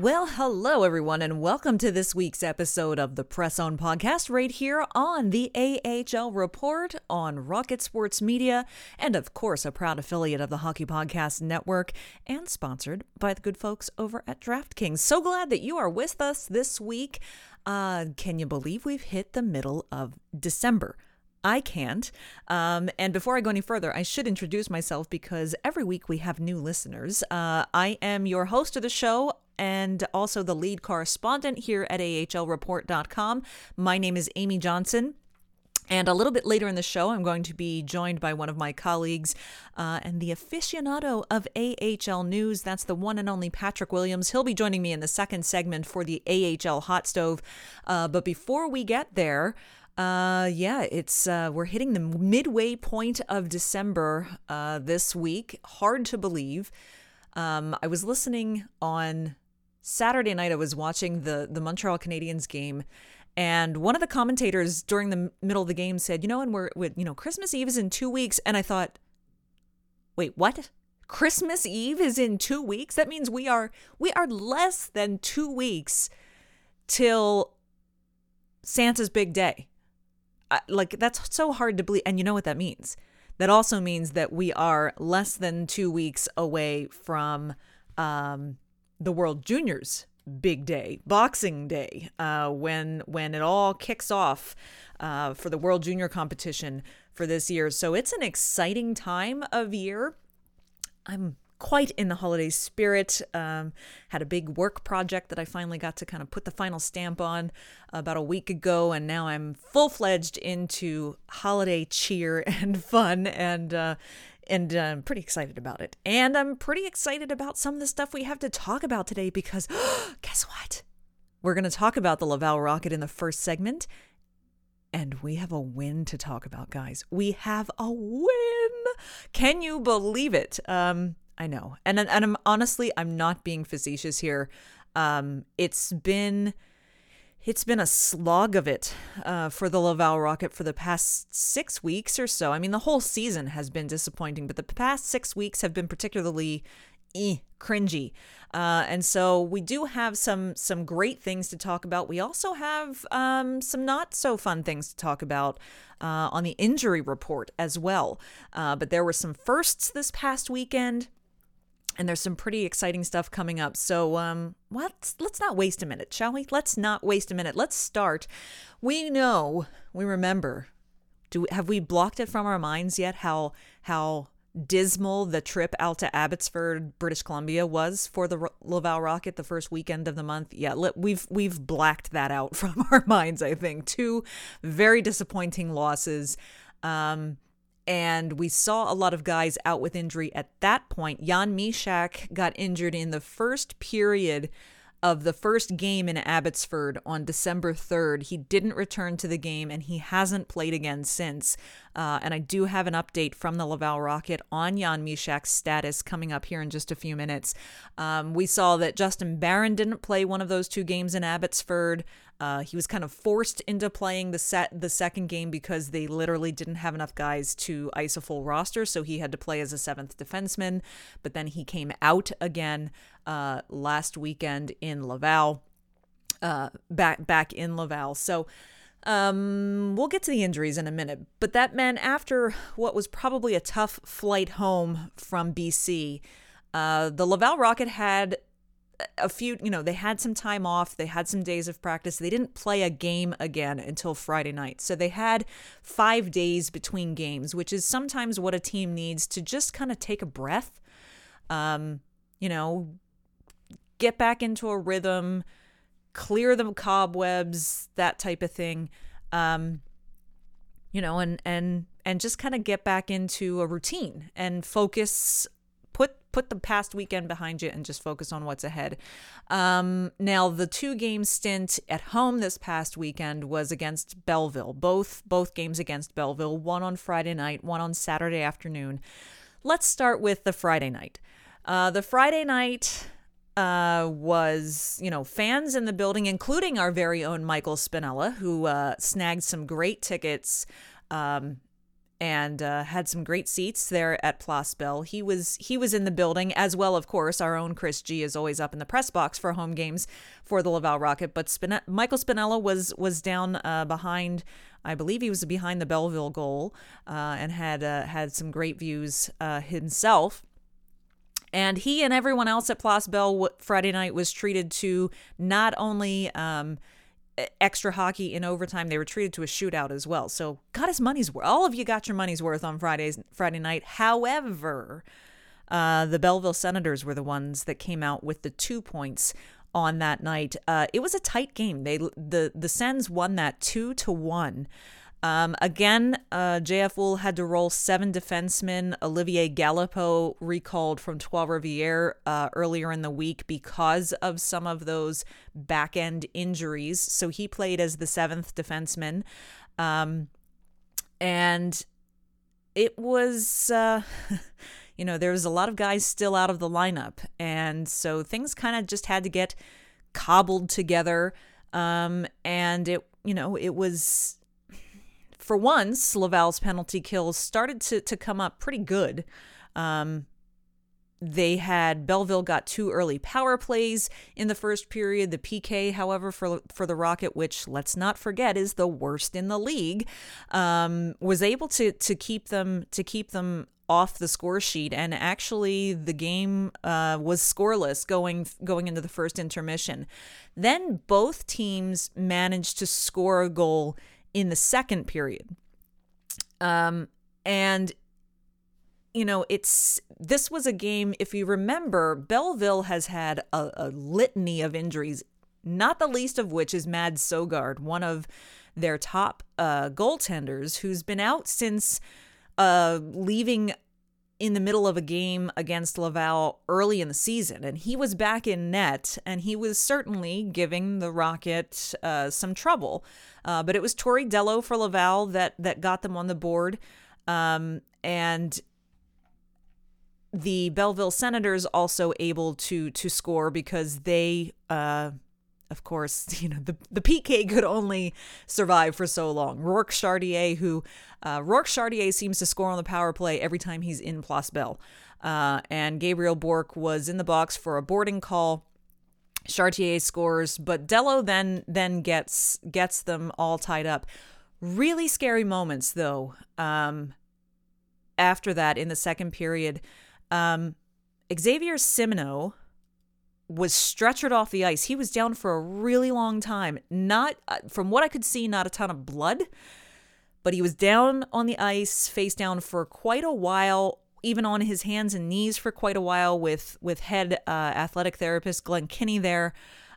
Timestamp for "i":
21.44-21.60, 23.36-23.42, 23.94-24.02, 27.74-27.98, 57.82-57.88, 60.52-60.56, 68.56-68.62, 105.38-105.44, 131.38-131.46, 142.52-142.58, 183.42-183.54, 202.32-202.38, 304.84-304.94, 468.04-468.08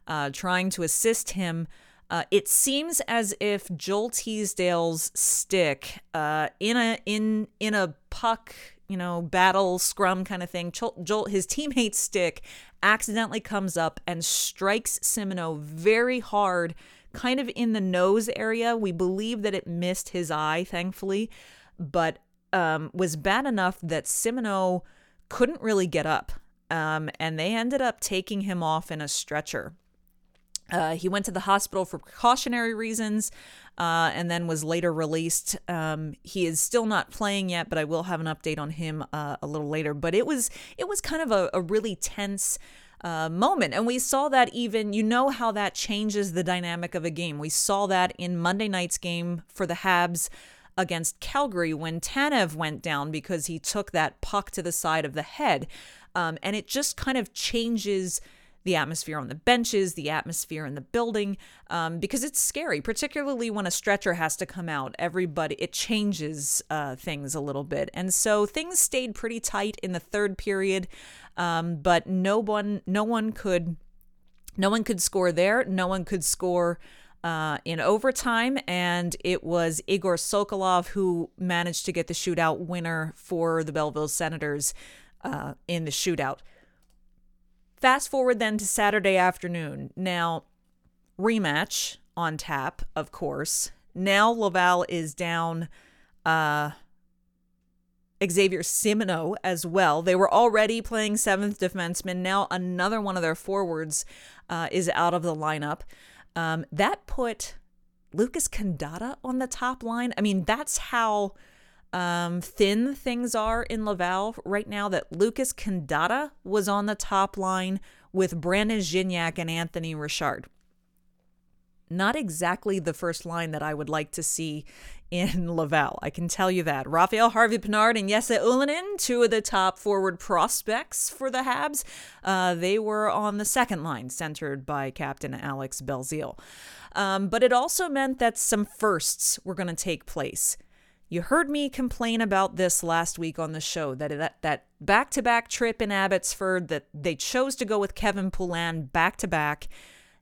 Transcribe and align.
uh, 0.07 0.31
trying 0.31 0.69
to 0.72 0.83
assist 0.83 1.31
him. 1.31 1.67
Uh, 2.10 2.24
it 2.31 2.48
seems 2.48 3.01
as 3.07 3.36
if 3.39 3.69
Joel 3.77 4.10
Teasdale's 4.10 5.12
stick 5.13 6.00
uh, 6.13 6.50
in 6.60 6.75
a 6.75 6.98
in 7.05 7.48
in 7.60 7.74
a 7.75 7.93
puck 8.10 8.55
you 8.93 8.97
know, 8.97 9.23
battle 9.23 9.79
scrum 9.79 10.23
kind 10.23 10.43
of 10.43 10.51
thing. 10.51 10.71
Jolt, 10.71 11.31
his 11.31 11.47
teammate's 11.47 11.97
stick 11.97 12.43
accidentally 12.83 13.39
comes 13.39 13.75
up 13.75 14.00
and 14.05 14.23
strikes 14.23 15.00
Simoneau 15.01 15.57
very 15.57 16.19
hard, 16.19 16.75
kind 17.12 17.39
of 17.39 17.50
in 17.55 17.73
the 17.73 17.81
nose 17.81 18.29
area. 18.35 18.77
We 18.77 18.91
believe 18.91 19.41
that 19.41 19.55
it 19.55 19.65
missed 19.65 20.09
his 20.09 20.29
eye, 20.29 20.63
thankfully, 20.63 21.31
but 21.79 22.19
um, 22.53 22.91
was 22.93 23.15
bad 23.15 23.47
enough 23.47 23.79
that 23.81 24.05
Simoneau 24.05 24.83
couldn't 25.27 25.59
really 25.59 25.88
get 25.88 26.05
up. 26.05 26.31
Um, 26.69 27.09
and 27.19 27.39
they 27.39 27.55
ended 27.55 27.81
up 27.81 28.00
taking 28.00 28.41
him 28.41 28.62
off 28.62 28.91
in 28.91 29.01
a 29.01 29.07
stretcher. 29.07 29.73
Uh, 30.72 30.96
he 30.96 31.10
went 31.10 31.25
to 31.25 31.32
the 31.32 31.41
hospital 31.41 31.86
for 31.86 32.00
precautionary 32.00 32.74
reasons 32.74 33.32
uh, 33.77 34.12
and 34.13 34.29
then 34.29 34.48
was 34.48 34.63
later 34.63 34.93
released. 34.93 35.58
Um, 35.67 36.15
he 36.24 36.46
is 36.46 36.60
still 36.60 36.86
not 36.86 37.12
playing 37.12 37.50
yet, 37.50 37.70
but 37.70 37.77
I 37.77 37.84
will 37.84 38.03
have 38.03 38.20
an 38.20 38.27
update 38.27 38.60
on 38.60 38.72
him 38.72 39.03
uh, 39.12 39.38
a 39.41 39.48
little 39.48 39.70
later. 39.70 39.93
But 39.93 40.15
it 40.15 40.25
was 40.25 40.50
it 40.77 40.88
was 40.88 41.01
kind 41.01 41.22
of 41.22 41.32
a, 41.32 41.50
a 41.53 41.62
really 41.62 41.96
tense 41.96 42.58
uh, 43.03 43.29
moment. 43.29 43.74
And 43.74 43.86
we 43.86 44.00
saw 44.00 44.29
that 44.29 44.53
even, 44.53 44.93
you 44.93 45.03
know, 45.03 45.29
how 45.29 45.51
that 45.51 45.75
changes 45.75 46.34
the 46.34 46.43
dynamic 46.43 46.96
of 46.96 47.03
a 47.03 47.10
game. 47.10 47.38
We 47.38 47.50
saw 47.50 47.86
that 47.88 48.13
in 48.17 48.38
Monday 48.38 48.70
night's 48.70 48.98
game 48.98 49.43
for 49.48 49.65
the 49.65 49.74
Habs 49.75 50.29
against 50.77 51.20
Calgary 51.20 51.74
when 51.74 52.00
Tanev 52.00 52.55
went 52.55 52.82
down 52.82 53.12
because 53.12 53.48
he 53.48 53.60
took 53.60 53.91
that 53.91 54.22
puck 54.22 54.51
to 54.51 54.63
the 54.63 54.72
side 54.72 55.05
of 55.05 55.13
the 55.13 55.22
head. 55.22 55.67
Um, 56.15 56.38
and 56.41 56.55
it 56.55 56.67
just 56.67 56.96
kind 56.96 57.17
of 57.17 57.34
changes 57.34 58.22
the 58.63 58.75
atmosphere 58.75 59.20
on 59.20 59.27
the 59.27 59.36
benches, 59.36 59.93
the 59.93 60.10
atmosphere 60.10 60.65
in 60.65 60.75
the 60.75 60.82
building, 60.82 61.38
um, 61.70 62.00
because 62.00 62.24
it's 62.24 62.39
scary, 62.39 62.82
particularly 62.82 63.50
when 63.50 63.67
a 63.67 63.72
stretcher 63.72 64.13
has 64.13 64.36
to 64.38 64.46
come 64.46 64.70
out. 64.70 64.96
Everybody, 64.98 65.55
it 65.60 65.74
changes 65.74 66.62
uh, 66.70 66.96
things 66.96 67.36
a 67.36 67.41
little 67.41 67.63
bit. 67.63 67.89
And 67.93 68.13
so 68.13 68.46
things 68.46 68.79
stayed 68.79 69.15
pretty 69.15 69.39
tight 69.39 69.77
in 69.84 69.91
the 69.91 70.00
third 70.00 70.38
period, 70.38 70.88
um, 71.36 71.77
but 71.77 72.08
no 72.08 72.39
one, 72.39 72.82
no 72.86 73.03
one 73.03 73.32
could, 73.32 73.75
no 74.55 74.70
one 74.70 74.84
could 74.84 75.01
score 75.01 75.32
there. 75.32 75.65
No 75.65 75.88
one 75.88 76.05
could 76.05 76.24
score. 76.24 76.79
Uh, 77.24 77.58
in 77.63 77.79
overtime, 77.79 78.58
and 78.67 79.15
it 79.24 79.46
was 79.46 79.79
Egor 79.88 80.17
Sokolov 80.17 80.88
who 80.88 81.29
managed 81.38 81.86
to 81.86 81.93
get 81.93 82.08
the 82.08 82.13
shootout 82.13 82.60
winner 82.60 83.13
for 83.15 83.63
the 83.63 83.72
Belleville 83.72 84.10
Senators 84.10 84.74
uh, 85.24 85.53
in 85.65 85.86
the 85.86 85.91
shootout. 85.91 86.39
Fast 87.84 88.08
forward 88.08 88.40
then 88.40 88.58
to 88.60 88.66
Saturday 88.66 89.18
afternoon. 89.18 89.92
Now, 89.98 90.46
rematch 91.20 91.98
on 92.16 92.38
tap, 92.38 92.84
of 92.96 93.12
course. 93.12 93.72
Now 93.94 94.32
Laval 94.32 94.86
is 94.88 95.13
down 95.13 95.68
uh, 96.25 96.72
Xavier 98.25 98.63
Simoneau 98.63 99.36
as 99.44 99.66
well. 99.66 100.02
They 100.02 100.16
were 100.16 100.34
already 100.34 100.82
playing 100.82 101.18
seventh 101.18 101.60
defenseman. 101.60 102.20
Now 102.20 102.48
another 102.50 103.02
one 103.02 103.18
of 103.18 103.22
their 103.22 103.36
forwards 103.36 104.06
uh, 104.50 104.70
is 104.72 104.90
out 104.94 105.13
of 105.13 105.22
the 105.22 105.36
lineup. 105.36 105.82
Um, 106.38 106.63
that 106.72 107.06
put 107.06 107.56
Lucas 108.13 108.48
Condotta 108.48 109.18
on 109.25 109.40
the 109.40 109.48
top 109.48 109.84
line. 109.84 110.13
I 110.18 110.22
mean, 110.22 110.46
that's 110.46 110.78
how 110.78 111.34
um, 111.93 112.41
thin 112.41 112.95
things 112.95 113.35
are 113.35 113.63
in 113.63 113.85
Laval 113.85 114.35
right 114.43 114.67
now 114.67 114.89
that 114.89 115.12
Lucas 115.12 115.53
Condotta 115.53 116.31
was 116.43 116.67
on 116.67 116.88
the 116.88 116.95
top 116.95 117.38
line 117.38 117.79
with 118.12 118.41
Brandon 118.41 118.79
Gignac 118.79 119.38
and 119.38 119.50
Anthony 119.50 119.93
Richard. 119.93 120.47
Not 121.89 122.15
exactly 122.15 122.79
the 122.79 122.93
first 122.93 123.25
line 123.25 123.51
that 123.51 123.62
I 123.62 123.75
would 123.75 123.89
like 123.89 124.12
to 124.13 124.23
see 124.23 124.65
in 125.12 125.51
Laval. 125.55 126.00
I 126.01 126.09
can 126.09 126.27
tell 126.27 126.50
you 126.50 126.63
that. 126.63 126.89
Raphael 126.89 127.29
Harvey 127.29 127.59
Pinard 127.59 128.00
and 128.00 128.09
Jesse 128.09 128.35
Ylönen, 128.35 128.97
two 128.97 129.21
of 129.21 129.29
the 129.29 129.41
top 129.41 129.77
forward 129.77 130.19
prospects 130.19 131.12
for 131.12 131.29
the 131.29 131.43
Habs, 131.43 131.83
uh, 132.23 132.55
they 132.55 132.79
were 132.79 133.12
on 133.12 133.38
the 133.38 133.45
second 133.45 133.83
line, 133.83 134.09
centered 134.09 134.65
by 134.65 134.89
Captain 134.89 135.35
Alex 135.35 135.81
Belzile. 135.81 136.39
Um, 136.95 137.27
but 137.27 137.43
it 137.43 137.53
also 137.53 137.88
meant 137.88 138.17
that 138.17 138.39
some 138.39 138.65
firsts 138.65 139.39
were 139.43 139.55
going 139.55 139.67
to 139.67 139.75
take 139.75 140.07
place. 140.07 140.57
You 141.10 141.22
heard 141.22 141.50
me 141.50 141.69
complain 141.69 142.22
about 142.22 142.55
this 142.55 142.81
last 142.81 143.19
week 143.19 143.38
on 143.38 143.51
the 143.51 143.62
show 143.62 143.93
that 143.95 144.10
that, 144.10 144.38
that 144.41 144.65
back-to-back 144.81 145.48
trip 145.48 145.81
in 145.81 145.91
Abbotsford 145.91 146.69
that 146.69 146.88
they 146.93 147.15
chose 147.15 147.55
to 147.57 147.65
go 147.65 147.77
with 147.77 147.95
Kevin 147.95 148.31
Poulin 148.31 148.86
back-to-back. 148.86 149.67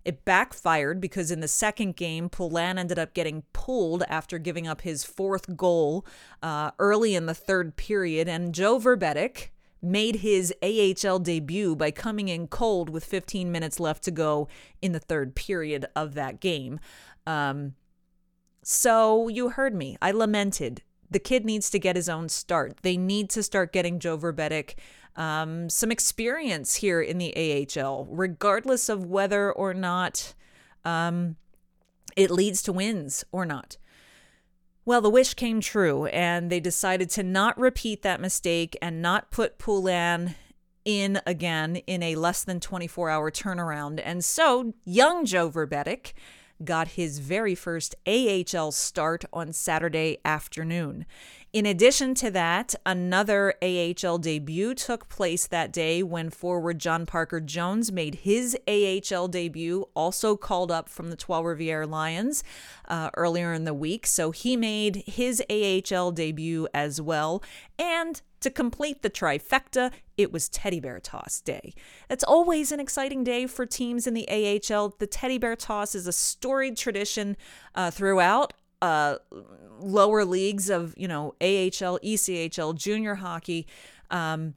It 0.03 0.25
backfired 0.25 0.99
because 0.99 1.31
in 1.31 1.39
the 1.39 1.47
second 1.47 1.95
game, 1.95 2.27
Poulin 2.27 2.77
ended 2.77 2.97
up 2.97 3.13
getting 3.13 3.43
pulled 3.53 4.03
after 4.09 4.39
giving 4.39 4.67
up 4.67 4.81
his 4.81 5.03
fourth 5.03 5.55
goal 5.55 6.05
uh, 6.41 6.71
early 6.79 7.15
in 7.15 7.27
the 7.27 7.35
third 7.35 7.75
period, 7.75 8.27
and 8.27 8.53
Joe 8.53 8.79
Vrbetic 8.79 9.49
made 9.81 10.17
his 10.17 10.53
AHL 10.63 11.19
debut 11.19 11.75
by 11.75 11.91
coming 11.91 12.29
in 12.29 12.47
cold 12.47 12.89
with 12.89 13.03
15 13.03 13.51
minutes 13.51 13.79
left 13.79 14.03
to 14.03 14.11
go 14.11 14.47
in 14.81 14.91
the 14.91 14.99
third 14.99 15.35
period 15.35 15.85
of 15.95 16.13
that 16.13 16.39
game. 16.39 16.79
Um, 17.25 17.75
so 18.63 19.27
you 19.27 19.49
heard 19.49 19.73
me. 19.73 19.97
I 20.01 20.11
lamented. 20.11 20.83
The 21.09 21.19
kid 21.19 21.45
needs 21.45 21.69
to 21.71 21.79
get 21.79 21.95
his 21.95 22.07
own 22.07 22.29
start. 22.29 22.77
They 22.83 22.97
need 22.97 23.29
to 23.31 23.43
start 23.43 23.73
getting 23.73 23.99
Joe 23.99 24.17
Vrbetic 24.17 24.75
um, 25.15 25.69
some 25.69 25.91
experience 25.91 26.75
here 26.75 27.01
in 27.01 27.17
the 27.17 27.67
AHL, 27.77 28.07
regardless 28.09 28.87
of 28.87 29.05
whether 29.05 29.51
or 29.51 29.73
not 29.73 30.33
um, 30.85 31.35
it 32.15 32.31
leads 32.31 32.61
to 32.63 32.73
wins 32.73 33.23
or 33.31 33.45
not. 33.45 33.77
Well, 34.83 35.01
the 35.01 35.09
wish 35.09 35.33
came 35.35 35.61
true, 35.61 36.05
and 36.07 36.49
they 36.49 36.59
decided 36.59 37.09
to 37.11 37.23
not 37.23 37.59
repeat 37.59 38.01
that 38.01 38.21
mistake 38.21 38.75
and 38.81 39.01
not 39.01 39.31
put 39.31 39.59
Poulin 39.59 40.35
in 40.83 41.21
again 41.27 41.75
in 41.75 42.01
a 42.01 42.15
less 42.15 42.43
than 42.43 42.59
24 42.59 43.09
hour 43.09 43.29
turnaround. 43.29 44.01
And 44.03 44.25
so, 44.25 44.73
young 44.83 45.25
Joe 45.25 45.51
Vrbetic 45.51 46.13
got 46.65 46.89
his 46.89 47.19
very 47.19 47.55
first 47.55 47.95
AHL 48.05 48.71
start 48.71 49.25
on 49.33 49.53
Saturday 49.53 50.17
afternoon. 50.23 51.05
In 51.53 51.65
addition 51.65 52.15
to 52.15 52.31
that, 52.31 52.75
another 52.85 53.55
AHL 53.61 54.19
debut 54.19 54.73
took 54.73 55.09
place 55.09 55.47
that 55.47 55.73
day 55.73 56.01
when 56.01 56.29
forward 56.29 56.79
John 56.79 57.05
Parker 57.05 57.41
Jones 57.41 57.91
made 57.91 58.15
his 58.23 58.57
AHL 58.69 59.27
debut, 59.27 59.85
also 59.93 60.37
called 60.37 60.71
up 60.71 60.87
from 60.87 61.09
the 61.09 61.17
Trois 61.17 61.41
Rivières 61.41 61.89
Lions 61.89 62.41
uh, 62.87 63.09
earlier 63.17 63.51
in 63.51 63.65
the 63.65 63.73
week. 63.73 64.07
So 64.07 64.31
he 64.31 64.55
made 64.55 65.03
his 65.05 65.43
AHL 65.49 66.11
debut 66.11 66.69
as 66.73 67.01
well. 67.01 67.43
And 67.77 68.21
to 68.39 68.49
complete 68.49 69.01
the 69.01 69.09
trifecta, 69.09 69.91
it 70.15 70.31
was 70.31 70.47
Teddy 70.47 70.79
Bear 70.79 71.01
Toss 71.01 71.41
Day. 71.41 71.73
It's 72.09 72.23
always 72.23 72.71
an 72.71 72.79
exciting 72.79 73.25
day 73.25 73.45
for 73.45 73.65
teams 73.65 74.07
in 74.07 74.13
the 74.13 74.27
AHL. 74.29 74.95
The 74.99 75.07
Teddy 75.07 75.37
Bear 75.37 75.57
Toss 75.57 75.95
is 75.95 76.07
a 76.07 76.13
storied 76.13 76.77
tradition 76.77 77.35
uh, 77.75 77.91
throughout 77.91 78.53
uh, 78.81 79.17
lower 79.79 80.25
leagues 80.25 80.69
of 80.69 80.93
you 80.97 81.07
know 81.07 81.35
AHL, 81.41 81.99
ECHL, 81.99 82.75
junior 82.75 83.15
hockey. 83.15 83.67
Um, 84.09 84.55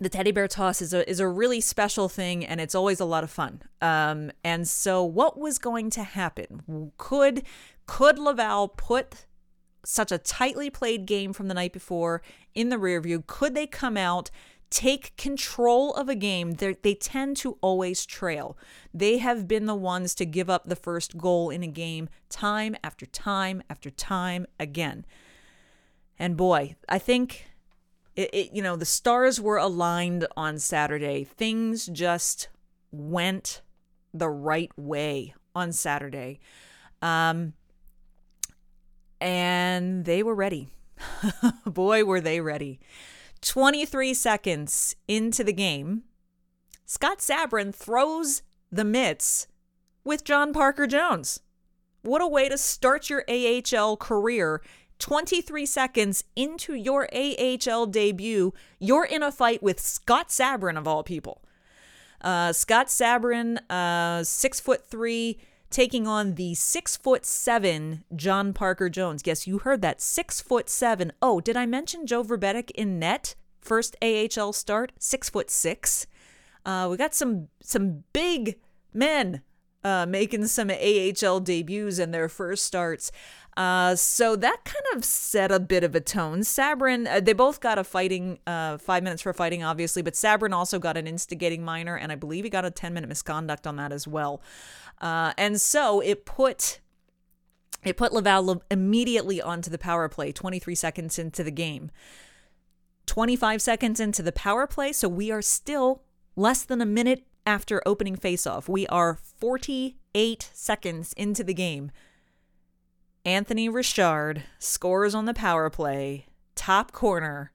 the 0.00 0.08
teddy 0.08 0.32
bear 0.32 0.48
toss 0.48 0.82
is 0.82 0.92
a 0.92 1.08
is 1.08 1.20
a 1.20 1.28
really 1.28 1.60
special 1.60 2.08
thing, 2.08 2.44
and 2.44 2.60
it's 2.60 2.74
always 2.74 3.00
a 3.00 3.04
lot 3.04 3.24
of 3.24 3.30
fun. 3.30 3.62
Um, 3.80 4.32
and 4.42 4.66
so, 4.66 5.04
what 5.04 5.38
was 5.38 5.58
going 5.58 5.90
to 5.90 6.02
happen? 6.02 6.92
Could 6.98 7.44
could 7.86 8.18
Laval 8.18 8.68
put 8.68 9.26
such 9.84 10.10
a 10.10 10.18
tightly 10.18 10.70
played 10.70 11.06
game 11.06 11.32
from 11.32 11.48
the 11.48 11.54
night 11.54 11.72
before 11.72 12.22
in 12.54 12.70
the 12.70 12.78
rear 12.78 13.00
view? 13.00 13.22
Could 13.26 13.54
they 13.54 13.66
come 13.66 13.96
out? 13.96 14.30
Take 14.74 15.16
control 15.16 15.94
of 15.94 16.08
a 16.08 16.16
game, 16.16 16.54
they 16.54 16.94
tend 16.94 17.36
to 17.36 17.56
always 17.60 18.04
trail. 18.04 18.58
They 18.92 19.18
have 19.18 19.46
been 19.46 19.66
the 19.66 19.74
ones 19.74 20.16
to 20.16 20.26
give 20.26 20.50
up 20.50 20.64
the 20.64 20.74
first 20.74 21.16
goal 21.16 21.48
in 21.48 21.62
a 21.62 21.68
game 21.68 22.08
time 22.28 22.74
after 22.82 23.06
time 23.06 23.62
after 23.70 23.88
time 23.88 24.46
again. 24.58 25.06
And 26.18 26.36
boy, 26.36 26.74
I 26.88 26.98
think 26.98 27.46
it, 28.16 28.30
it, 28.34 28.50
you 28.52 28.62
know 28.62 28.74
the 28.74 28.84
stars 28.84 29.40
were 29.40 29.58
aligned 29.58 30.26
on 30.36 30.58
Saturday. 30.58 31.22
Things 31.22 31.86
just 31.86 32.48
went 32.90 33.62
the 34.12 34.28
right 34.28 34.72
way 34.76 35.34
on 35.54 35.72
Saturday. 35.72 36.40
Um, 37.00 37.52
and 39.20 40.04
they 40.04 40.24
were 40.24 40.34
ready. 40.34 40.68
Boy, 41.64 42.04
were 42.04 42.20
they 42.20 42.40
ready. 42.40 42.80
23 43.44 44.14
seconds 44.14 44.96
into 45.06 45.44
the 45.44 45.52
game, 45.52 46.04
Scott 46.86 47.18
Sabourin 47.18 47.74
throws 47.74 48.42
the 48.72 48.84
mitts 48.84 49.46
with 50.02 50.24
John 50.24 50.54
Parker 50.54 50.86
Jones. 50.86 51.40
What 52.00 52.22
a 52.22 52.26
way 52.26 52.48
to 52.48 52.56
start 52.56 53.10
your 53.10 53.22
AHL 53.28 53.98
career. 53.98 54.62
23 54.98 55.66
seconds 55.66 56.24
into 56.34 56.72
your 56.72 57.06
AHL 57.14 57.86
debut, 57.86 58.54
you're 58.78 59.04
in 59.04 59.22
a 59.22 59.30
fight 59.30 59.62
with 59.62 59.78
Scott 59.78 60.28
Sabourin, 60.30 60.78
of 60.78 60.88
all 60.88 61.02
people. 61.02 61.42
Uh, 62.22 62.52
Scott 62.52 62.86
Sabourin, 62.86 63.58
uh, 63.68 64.24
six 64.24 64.58
foot 64.58 64.86
three, 64.86 65.38
taking 65.74 66.06
on 66.06 66.36
the 66.36 66.54
six 66.54 66.96
foot 66.96 67.26
seven 67.26 68.04
John 68.14 68.52
Parker 68.52 68.88
Jones. 68.88 69.22
Yes, 69.24 69.48
you 69.48 69.58
heard 69.58 69.82
that. 69.82 70.00
Six 70.00 70.40
foot 70.40 70.70
seven. 70.70 71.12
Oh, 71.20 71.40
did 71.40 71.56
I 71.56 71.66
mention 71.66 72.06
Joe 72.06 72.22
Vrbetic 72.22 72.70
in 72.76 73.00
net? 73.00 73.34
First 73.60 73.96
AHL 74.00 74.52
start, 74.52 74.92
six 75.00 75.28
foot 75.28 75.50
six. 75.50 76.06
Uh, 76.64 76.86
we 76.88 76.96
got 76.96 77.12
some 77.12 77.48
some 77.60 78.04
big 78.12 78.60
men 78.92 79.42
uh, 79.82 80.06
making 80.06 80.46
some 80.46 80.70
AHL 80.70 81.40
debuts 81.40 81.98
in 81.98 82.12
their 82.12 82.28
first 82.28 82.64
starts. 82.64 83.10
Uh, 83.56 83.94
so 83.94 84.34
that 84.34 84.64
kind 84.64 84.84
of 84.96 85.04
set 85.04 85.52
a 85.52 85.60
bit 85.60 85.84
of 85.84 85.94
a 85.94 86.00
tone. 86.00 86.40
Sabourin, 86.40 87.06
uh, 87.06 87.20
they 87.20 87.32
both 87.32 87.60
got 87.60 87.78
a 87.78 87.84
fighting, 87.84 88.38
uh, 88.46 88.78
five 88.78 89.02
minutes 89.04 89.22
for 89.22 89.32
fighting, 89.32 89.62
obviously, 89.62 90.02
but 90.02 90.14
Sabourin 90.14 90.52
also 90.52 90.78
got 90.78 90.96
an 90.96 91.06
instigating 91.06 91.64
minor, 91.64 91.96
and 91.96 92.10
I 92.10 92.16
believe 92.16 92.42
he 92.44 92.50
got 92.50 92.64
a 92.64 92.70
10 92.70 92.92
minute 92.92 93.06
misconduct 93.06 93.66
on 93.66 93.76
that 93.76 93.92
as 93.92 94.08
well. 94.08 94.42
Uh, 95.04 95.34
and 95.36 95.60
so 95.60 96.00
it 96.00 96.24
put 96.24 96.80
it 97.84 97.98
put 97.98 98.14
Laval 98.14 98.62
immediately 98.70 99.42
onto 99.42 99.68
the 99.68 99.76
power 99.76 100.08
play 100.08 100.32
23 100.32 100.74
seconds 100.74 101.18
into 101.18 101.44
the 101.44 101.50
game. 101.50 101.90
25 103.04 103.60
seconds 103.60 104.00
into 104.00 104.22
the 104.22 104.32
power 104.32 104.66
play, 104.66 104.90
so 104.90 105.06
we 105.06 105.30
are 105.30 105.42
still 105.42 106.02
less 106.36 106.64
than 106.64 106.80
a 106.80 106.86
minute 106.86 107.26
after 107.46 107.82
opening 107.84 108.16
faceoff. 108.16 108.66
We 108.66 108.86
are 108.86 109.18
48 109.38 110.50
seconds 110.54 111.12
into 111.12 111.44
the 111.44 111.52
game. 111.52 111.90
Anthony 113.26 113.68
Richard 113.68 114.44
scores 114.58 115.14
on 115.14 115.26
the 115.26 115.34
power 115.34 115.68
play, 115.68 116.24
top 116.54 116.92
corner, 116.92 117.52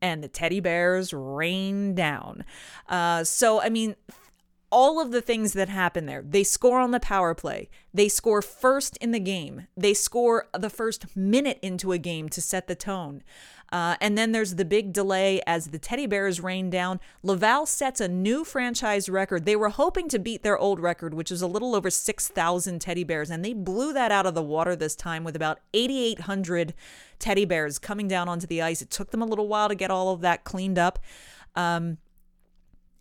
and 0.00 0.22
the 0.22 0.28
teddy 0.28 0.60
bears 0.60 1.12
rain 1.12 1.96
down. 1.96 2.44
Uh, 2.88 3.24
so, 3.24 3.60
I 3.60 3.68
mean, 3.68 3.96
all 4.74 5.00
of 5.00 5.12
the 5.12 5.22
things 5.22 5.52
that 5.52 5.68
happen 5.68 6.06
there. 6.06 6.20
They 6.20 6.42
score 6.42 6.80
on 6.80 6.90
the 6.90 6.98
power 6.98 7.32
play. 7.32 7.68
They 7.94 8.08
score 8.08 8.42
first 8.42 8.96
in 8.96 9.12
the 9.12 9.20
game. 9.20 9.68
They 9.76 9.94
score 9.94 10.48
the 10.52 10.68
first 10.68 11.16
minute 11.16 11.60
into 11.62 11.92
a 11.92 11.98
game 11.98 12.28
to 12.30 12.42
set 12.42 12.66
the 12.66 12.74
tone. 12.74 13.22
Uh, 13.70 13.94
and 14.00 14.18
then 14.18 14.32
there's 14.32 14.56
the 14.56 14.64
big 14.64 14.92
delay 14.92 15.40
as 15.46 15.68
the 15.68 15.78
teddy 15.78 16.06
bears 16.06 16.40
rain 16.40 16.70
down. 16.70 16.98
Laval 17.22 17.66
sets 17.66 18.00
a 18.00 18.08
new 18.08 18.42
franchise 18.42 19.08
record. 19.08 19.44
They 19.44 19.54
were 19.54 19.68
hoping 19.68 20.08
to 20.08 20.18
beat 20.18 20.42
their 20.42 20.58
old 20.58 20.80
record, 20.80 21.14
which 21.14 21.30
was 21.30 21.40
a 21.40 21.46
little 21.46 21.76
over 21.76 21.88
6,000 21.88 22.80
teddy 22.80 23.04
bears, 23.04 23.30
and 23.30 23.44
they 23.44 23.52
blew 23.52 23.92
that 23.92 24.10
out 24.10 24.26
of 24.26 24.34
the 24.34 24.42
water 24.42 24.74
this 24.74 24.96
time 24.96 25.22
with 25.22 25.36
about 25.36 25.60
8,800 25.72 26.74
teddy 27.20 27.44
bears 27.44 27.78
coming 27.78 28.08
down 28.08 28.28
onto 28.28 28.48
the 28.48 28.60
ice. 28.60 28.82
It 28.82 28.90
took 28.90 29.12
them 29.12 29.22
a 29.22 29.26
little 29.26 29.46
while 29.46 29.68
to 29.68 29.76
get 29.76 29.92
all 29.92 30.12
of 30.12 30.20
that 30.22 30.42
cleaned 30.42 30.78
up. 30.78 30.98
Um, 31.54 31.98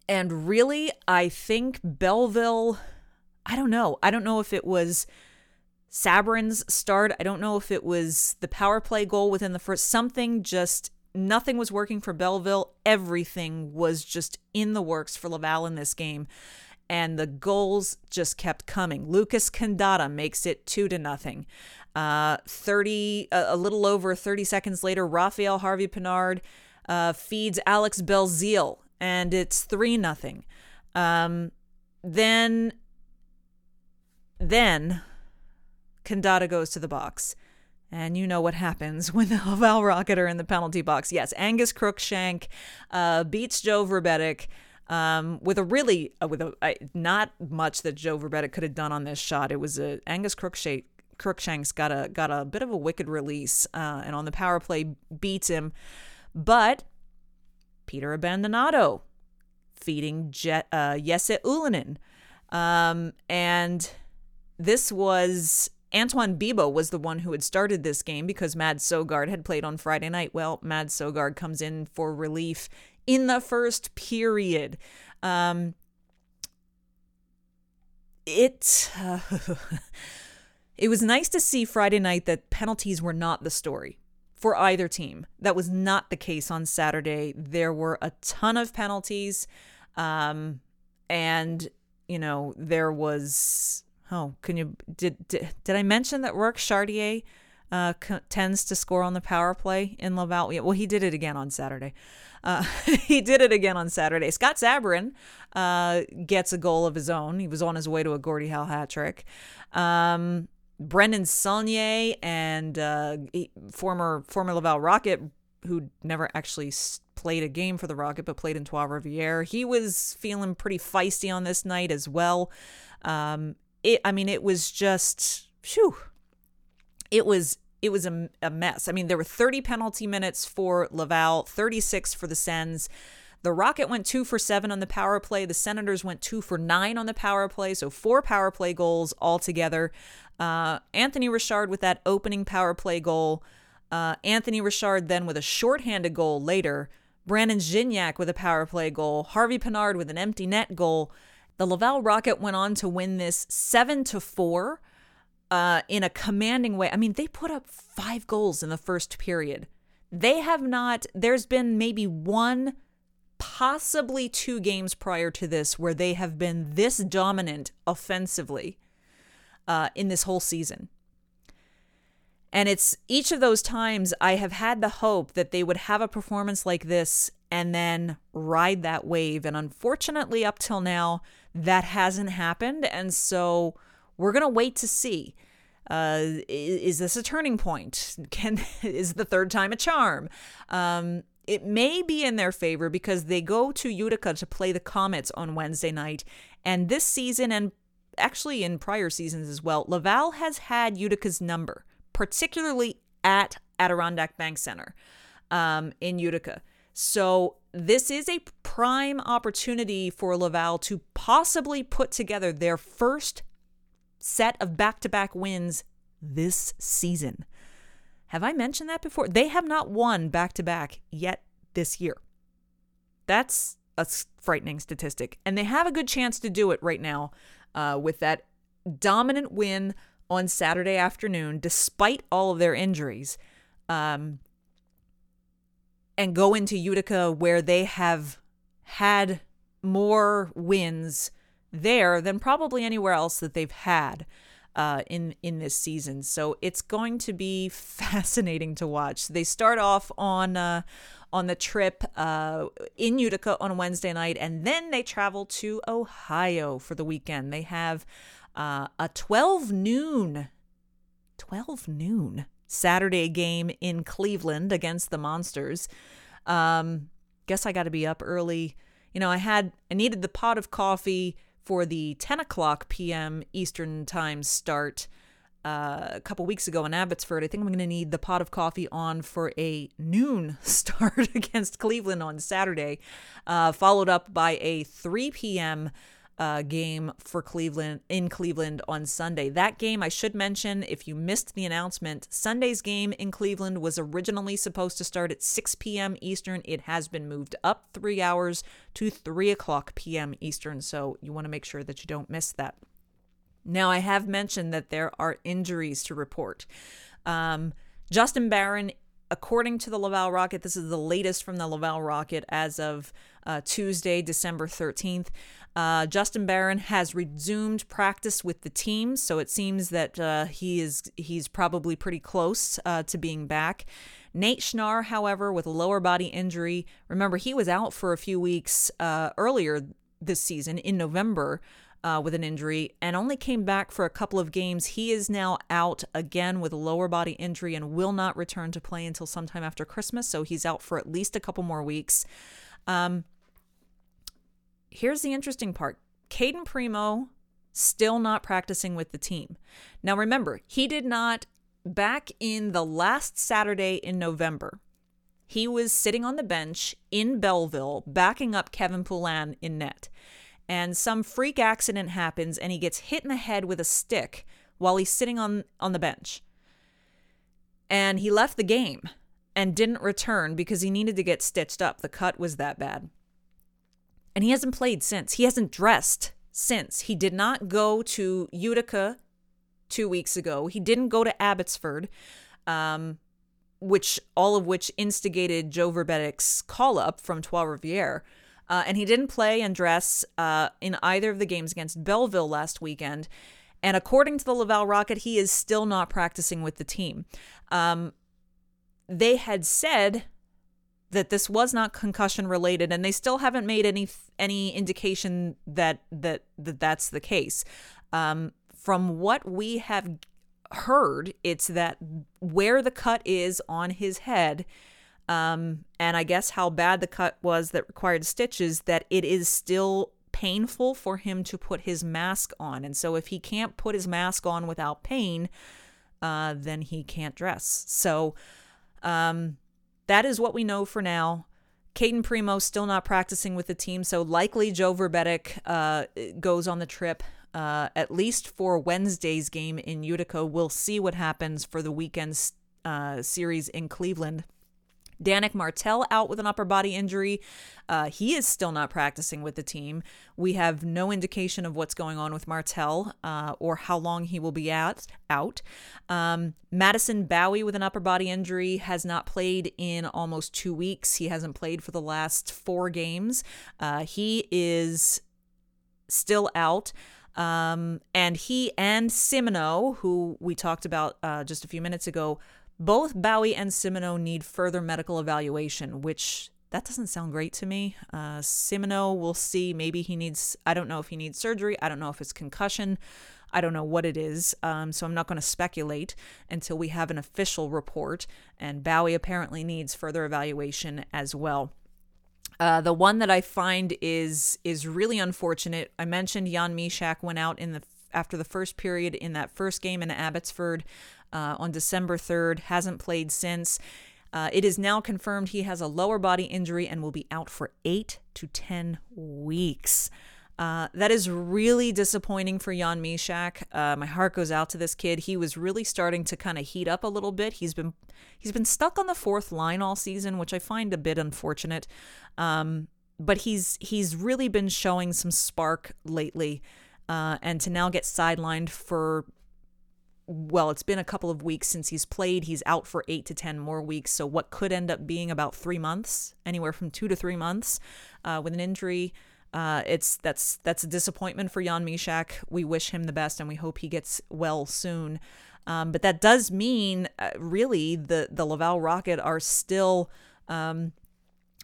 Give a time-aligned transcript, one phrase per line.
[0.08, 2.78] and really, I think Belleville,
[3.46, 3.98] I don't know.
[4.04, 5.08] I don't know if it was
[5.90, 7.14] Sabourin's start.
[7.20, 10.92] I don't know if it was the power play goal within the first, something just,
[11.16, 12.74] nothing was working for Belleville.
[12.86, 16.28] Everything was just in the works for Laval in this game.
[16.90, 19.10] And the goals just kept coming.
[19.10, 21.46] Lucas Condotta makes it two to nothing.
[21.96, 26.40] Uh, 30, a little over 30 seconds later, Raphael Harvey Pinard
[26.90, 30.46] uh, feeds Alex Belzile and it's three nothing.
[30.96, 31.52] Um,
[32.06, 32.72] then,
[34.40, 35.02] then,
[36.06, 37.36] Condotta goes to the box,
[37.92, 41.12] and you know what happens when the Laval Rocket are in the penalty box.
[41.12, 42.48] Yes, Angus Crookshank
[42.92, 44.48] uh, beats Joe Vrbetic.
[44.88, 48.76] Um, with a really uh, with a uh, not much that Joe Vrbetic could have
[48.76, 49.52] done on this shot.
[49.52, 50.84] It was a Angus Crookshank
[51.18, 54.60] Crookshank's got a got a bit of a wicked release, uh, and on the power
[54.60, 55.72] play beats him.
[56.36, 56.84] But
[57.86, 59.02] Peter Abbandonato
[59.76, 61.98] feeding Je- uh, Jesse Ylönen.
[62.50, 63.90] Um, and
[64.58, 69.30] this was Antoine Bibeau was the one who had started this game because Mads Sogaard
[69.30, 70.34] had played on Friday night.
[70.34, 72.70] Well, Mads Sogaard comes in for relief
[73.06, 74.78] in the first period.
[75.22, 75.76] Um,
[78.26, 79.20] it uh,
[80.78, 84.00] it was nice to see Friday night that penalties were not the story
[84.44, 85.26] for either team.
[85.40, 87.34] That was not the case on Saturday.
[87.34, 89.48] There were a ton of penalties.
[89.96, 90.60] Um,
[91.10, 91.70] and,
[92.10, 97.22] you know, there was, oh, can you, did, did, did I mention that Rourke Chartier
[97.72, 100.52] uh, c- tends to score on the power play in Laval?
[100.52, 101.94] Yeah, well, he did it again on Saturday.
[102.44, 104.30] Uh, he did it again on Saturday.
[104.30, 105.14] Scott Sabourin
[105.56, 107.40] uh, gets a goal of his own.
[107.40, 109.24] He was on his way to a Gordie Howe hat trick.
[109.72, 113.18] Um, Brendan Saulnier and uh,
[113.72, 115.22] former former Laval Rocket,
[115.66, 116.74] who never actually
[117.16, 120.78] played a game for the Rocket but played in Trois Rivières, he was feeling pretty
[120.78, 122.52] feisty on this night as well.
[123.04, 125.96] Um, it, I mean, it was just, phew,
[127.12, 128.88] it was it was a, a mess.
[128.88, 132.88] I mean, there were 30 penalty minutes for Laval, 36 for the Sens.
[133.44, 135.46] The Rocket went two for seven on the power play.
[135.46, 137.74] The Senators went two for nine on the power play.
[137.74, 139.92] So four power play goals altogether.
[140.40, 143.44] Uh, Anthony Richard with that opening power play goal.
[143.92, 146.90] Uh, Anthony Richard then with a shorthanded goal later.
[147.26, 149.24] Brandon Gignac with a power play goal.
[149.24, 151.12] Harvey Pinard with an empty net goal.
[151.58, 154.82] The Laval Rocket went on to win this seven to four
[155.52, 156.90] uh, in a commanding way.
[156.92, 159.68] I mean, they put up five goals in the first period.
[160.12, 161.06] They have not.
[161.14, 162.74] There's been maybe one,
[163.44, 168.78] possibly two games prior to this where they have been this dominant offensively
[169.68, 170.88] uh, in this whole season.
[172.54, 176.00] And it's each of those times I have had the hope that they would have
[176.00, 179.46] a performance like this and then ride that wave.
[179.46, 181.22] And unfortunately, up till now,
[181.54, 182.86] that hasn't happened.
[182.86, 183.76] And so
[184.18, 185.36] we're going to wait to see.
[185.90, 188.16] Uh, is, is, this a turning point?
[188.32, 190.30] Can is the third time a charm?
[190.70, 194.80] Um, it may be in their favor because they go to Utica to play the
[194.80, 196.24] Comets on Wednesday night,
[196.64, 197.72] and this season and
[198.18, 204.58] actually in prior seasons as well, Laval has had Utica's number, particularly at Adirondack Bank
[204.58, 204.96] Center
[205.52, 206.62] um, in Utica.
[206.94, 213.42] So this is a prime opportunity for Laval to possibly put together their first
[214.20, 215.84] set of back-to-back wins
[216.22, 217.46] this season.
[218.34, 219.28] Have I mentioned that before?
[219.28, 221.44] They have not won back-to-back yet
[221.76, 222.18] this year.
[223.28, 224.08] That's a
[224.42, 225.38] frightening statistic.
[225.46, 227.30] And they have a good chance to do it right now
[227.76, 228.48] uh, with that
[228.98, 229.94] dominant win
[230.32, 233.38] on Saturday afternoon, despite all of their injuries,
[233.88, 234.40] um,
[236.18, 238.40] and go into Utica where they have
[238.82, 239.42] had
[239.84, 241.30] more wins
[241.72, 244.26] there than probably anywhere else that they've had
[244.76, 246.24] uh, in in this season.
[246.24, 249.28] So it's going to be fascinating to watch.
[249.28, 250.82] They start off on uh,
[251.32, 256.78] on the trip uh, in Utica on Wednesday night, and then they travel to Ohio
[256.78, 257.52] for the weekend.
[257.52, 258.06] They have
[258.56, 260.50] uh, a 12 noon,
[261.38, 265.88] 12 noon Saturday game in Cleveland against the Monsters.
[266.46, 267.10] Um,
[267.48, 268.76] guess I got to be up early.
[269.14, 273.44] You know, I had I needed the pot of coffee for the 10 o'clock p.m.
[273.54, 275.08] Eastern time start
[275.66, 277.44] uh, a couple weeks ago in Abbotsford.
[277.44, 281.34] I think I'm going to need the pot of coffee on for a noon start
[281.36, 283.00] against Cleveland on Saturday,
[283.48, 285.92] uh, followed up by a 3 p.m.
[286.40, 289.50] Uh, game for Cleveland in Cleveland on Sunday.
[289.50, 294.00] That game, I should mention, if you missed the announcement, Sunday's game in Cleveland was
[294.00, 296.18] originally supposed to start at 6 p.m.
[296.22, 296.62] Eastern.
[296.66, 298.64] It has been moved up three hours
[298.96, 300.34] to 3 o'clock p.m.
[300.42, 302.78] Eastern, so you want to make sure that you don't miss that.
[303.64, 306.66] Now, I have mentioned that there are injuries to report.
[307.26, 307.74] Um,
[308.12, 308.92] Justin Barron,
[309.34, 313.12] according to the Laval Rocket, this is the latest from the Laval Rocket as of
[313.48, 315.30] uh, Tuesday, December 13th.
[315.76, 320.82] Uh, Justin Barron has resumed practice with the team, so it seems that uh, he
[320.82, 323.88] is he's probably pretty close uh, to being back.
[324.36, 328.40] Nate Schnarr, however, with a lower body injury, remember he was out for a few
[328.40, 329.82] weeks uh, earlier
[330.22, 331.60] this season in November
[332.04, 334.86] uh, with an injury and only came back for a couple of games.
[334.88, 338.82] He is now out again with a lower body injury and will not return to
[338.82, 340.28] play until sometime after Christmas.
[340.28, 342.26] So he's out for at least a couple more weeks.
[342.88, 343.24] Um,
[344.90, 345.98] here's the interesting part
[346.30, 347.30] Cayden Primeau
[347.72, 349.58] still not practicing with the team.
[350.04, 351.48] Now, remember, he did not,
[351.86, 354.80] back in the last Saturday in November,
[355.48, 360.10] he was sitting on the bench in Belleville, backing up Kevin Poulin in net
[360.74, 364.44] and some freak accident happens and he gets hit in the head with a stick
[364.80, 366.42] while he's sitting on on the bench.
[367.92, 369.08] And he left the game
[369.56, 372.02] and didn't return because he needed to get stitched up.
[372.02, 373.10] The cut was that bad.
[374.34, 375.34] And he hasn't played since.
[375.34, 377.02] He hasn't dressed since.
[377.02, 379.20] He did not go to Utica
[379.90, 380.66] 2 weeks ago.
[380.66, 382.10] He didn't go to Abbotsford.
[382.66, 383.20] Um
[383.80, 388.22] which all of which instigated Joe Vrbetic's call up from Trois Rivières
[388.74, 392.50] uh, and he didn't play and dress uh, in either of the games against Belleville
[392.50, 393.28] last weekend.
[393.84, 397.26] And according to the Laval Rocket, he is still not practicing with the team.
[397.72, 398.14] Um,
[399.08, 400.24] they had said
[401.12, 404.08] that this was not concussion related, and they still haven't made any
[404.40, 407.64] any indication that that, that that's the case.
[408.12, 410.18] Um, from what we have
[410.72, 411.98] heard, it's that
[412.40, 414.66] where the cut is on his head
[415.28, 419.48] um, and I guess how bad the cut was that required stitches, that it is
[419.48, 422.84] still painful for him to put his mask on.
[422.84, 425.50] And so if he can't put his mask on without pain,
[426.22, 427.86] uh, then he can't dress.
[427.88, 428.36] So
[429.02, 429.58] um,
[430.08, 431.46] that is what we know for now.
[431.94, 436.06] Cayden Primeau still not practicing with the team, so likely Joe Vrbetic uh,
[436.40, 437.22] goes on the trip
[437.54, 440.46] uh, at least for Wednesday's game in Utica.
[440.46, 444.44] We'll see what happens for the weekend's uh, series in Cleveland.
[445.24, 447.42] Danick Martel out with an upper body injury.
[447.90, 450.04] Uh, he is still not practicing with the team.
[450.38, 454.40] We have no indication of what's going on with Martel uh, or how long he
[454.40, 455.62] will be at, out.
[456.10, 461.16] Um, Madison Bowey with an upper body injury has not played in almost two weeks.
[461.16, 463.44] He hasn't played for the last four games.
[463.80, 465.22] Uh, he is
[466.08, 466.94] still out.
[467.36, 472.40] Um, and he and Simoneau, who we talked about uh, just a few minutes ago,
[472.80, 477.96] both Bowey and Simoneau need further medical evaluation, which that doesn't sound great to me.
[478.12, 479.74] Uh, Simoneau, we'll see.
[479.74, 481.80] Maybe he needs, I don't know if he needs surgery.
[481.82, 482.98] I don't know if it's concussion.
[483.52, 484.56] I don't know what it is.
[484.64, 486.16] Um, so I'm not going to speculate
[486.50, 488.26] until we have an official report.
[488.60, 491.72] And Bowey apparently needs further evaluation as well.
[492.60, 495.92] Uh, the one that I find is is really unfortunate.
[495.98, 497.82] I mentioned Jan Mysak went out in the
[498.14, 500.84] after the first period in that first game in Abbotsford
[501.34, 503.80] uh, on December 3rd, hasn't played since.
[504.32, 507.50] Uh, it is now confirmed he has a lower body injury and will be out
[507.50, 510.10] for eight to 10 weeks.
[510.58, 513.64] Uh, that is really disappointing for Jan Mysak.
[513.72, 515.20] Uh, my heart goes out to this kid.
[515.20, 517.54] He was really starting to kind of heat up a little bit.
[517.54, 517.94] He's been
[518.38, 521.88] he's been stuck on the fourth line all season, which I find a bit unfortunate.
[522.38, 522.88] Um,
[523.20, 526.62] but he's he's really been showing some spark lately,
[527.10, 529.26] uh, and to now get sidelined for
[530.26, 532.46] well, it's been a couple of weeks since he's played.
[532.46, 534.12] He's out for eight to 10 more weeks.
[534.12, 537.80] So, what could end up being about three months, anywhere from two to three months
[538.24, 539.14] uh, with an injury.
[539.54, 542.32] Uh, it's that's that's a disappointment for Jan Mysak.
[542.50, 545.20] We wish him the best and we hope he gets well soon.
[545.68, 550.10] Um, but that does mean, uh, really, the the Laval Rocket are still
[550.48, 550.94] um,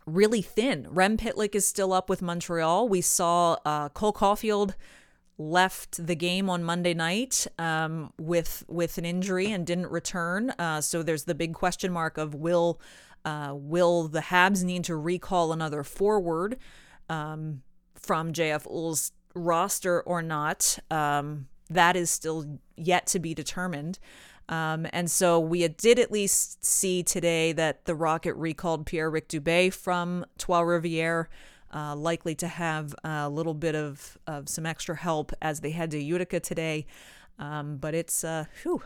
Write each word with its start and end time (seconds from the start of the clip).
really 0.06 0.42
thin. 0.42 0.88
Rem 0.90 1.18
Pitlick 1.18 1.56
is 1.56 1.66
still 1.66 1.92
up 1.92 2.10
with 2.10 2.22
Montreal. 2.22 2.88
We 2.88 3.02
saw 3.02 3.58
uh, 3.66 3.90
Cole 3.90 4.14
Caufield 4.14 4.74
left 5.40 6.06
the 6.06 6.16
game 6.16 6.50
on 6.50 6.64
Monday 6.64 6.94
night 6.94 7.48
um, 7.58 8.12
with 8.20 8.64
with 8.68 8.98
an 8.98 9.06
injury 9.06 9.52
and 9.52 9.66
didn't 9.66 9.88
return. 9.88 10.52
Uh, 10.52 10.82
so 10.82 11.02
there's 11.02 11.24
the 11.24 11.34
big 11.34 11.54
question 11.54 11.92
mark 11.92 12.18
of 12.18 12.36
will 12.36 12.80
uh, 13.26 13.54
will 13.56 14.08
the 14.08 14.20
Habs 14.20 14.64
need 14.64 14.84
to 14.84 14.96
recall 14.96 15.52
another 15.52 15.84
forward 15.84 16.58
um, 17.10 17.62
from 17.96 18.34
JF 18.34 18.66
Houle's 18.66 19.12
roster 19.34 20.02
or 20.02 20.22
not? 20.22 20.78
Um, 20.92 21.48
that 21.70 21.96
is 21.96 22.10
still 22.10 22.60
yet 22.76 23.08
to 23.08 23.20
be 23.20 23.34
determined. 23.34 24.00
Um, 24.50 24.88
and 24.92 25.12
so 25.12 25.40
we 25.40 25.68
did 25.68 26.00
at 26.00 26.12
least 26.12 26.66
see 26.66 27.04
today 27.04 27.52
that 27.54 27.86
the 27.86 27.94
Rocket 27.94 28.34
recalled 28.34 28.88
Pierre 28.88 29.12
Rick 29.12 29.30
Dubé 29.30 29.72
from 29.72 30.26
Trois 30.40 30.62
Rivières, 30.64 31.28
uh, 31.74 31.96
likely 31.96 32.36
to 32.36 32.48
have 32.48 32.96
a 33.04 33.30
little 33.30 33.54
bit 33.54 33.76
of, 33.76 34.18
of 34.28 34.50
some 34.50 34.66
extra 34.66 34.96
help 34.96 35.32
as 35.42 35.60
they 35.60 35.72
head 35.72 35.92
to 35.92 36.00
Utica 36.00 36.40
today. 36.40 36.86
Um, 37.38 37.78
but 37.78 37.96
it's, 37.96 38.24
uh, 38.24 38.46
whew, 38.64 38.82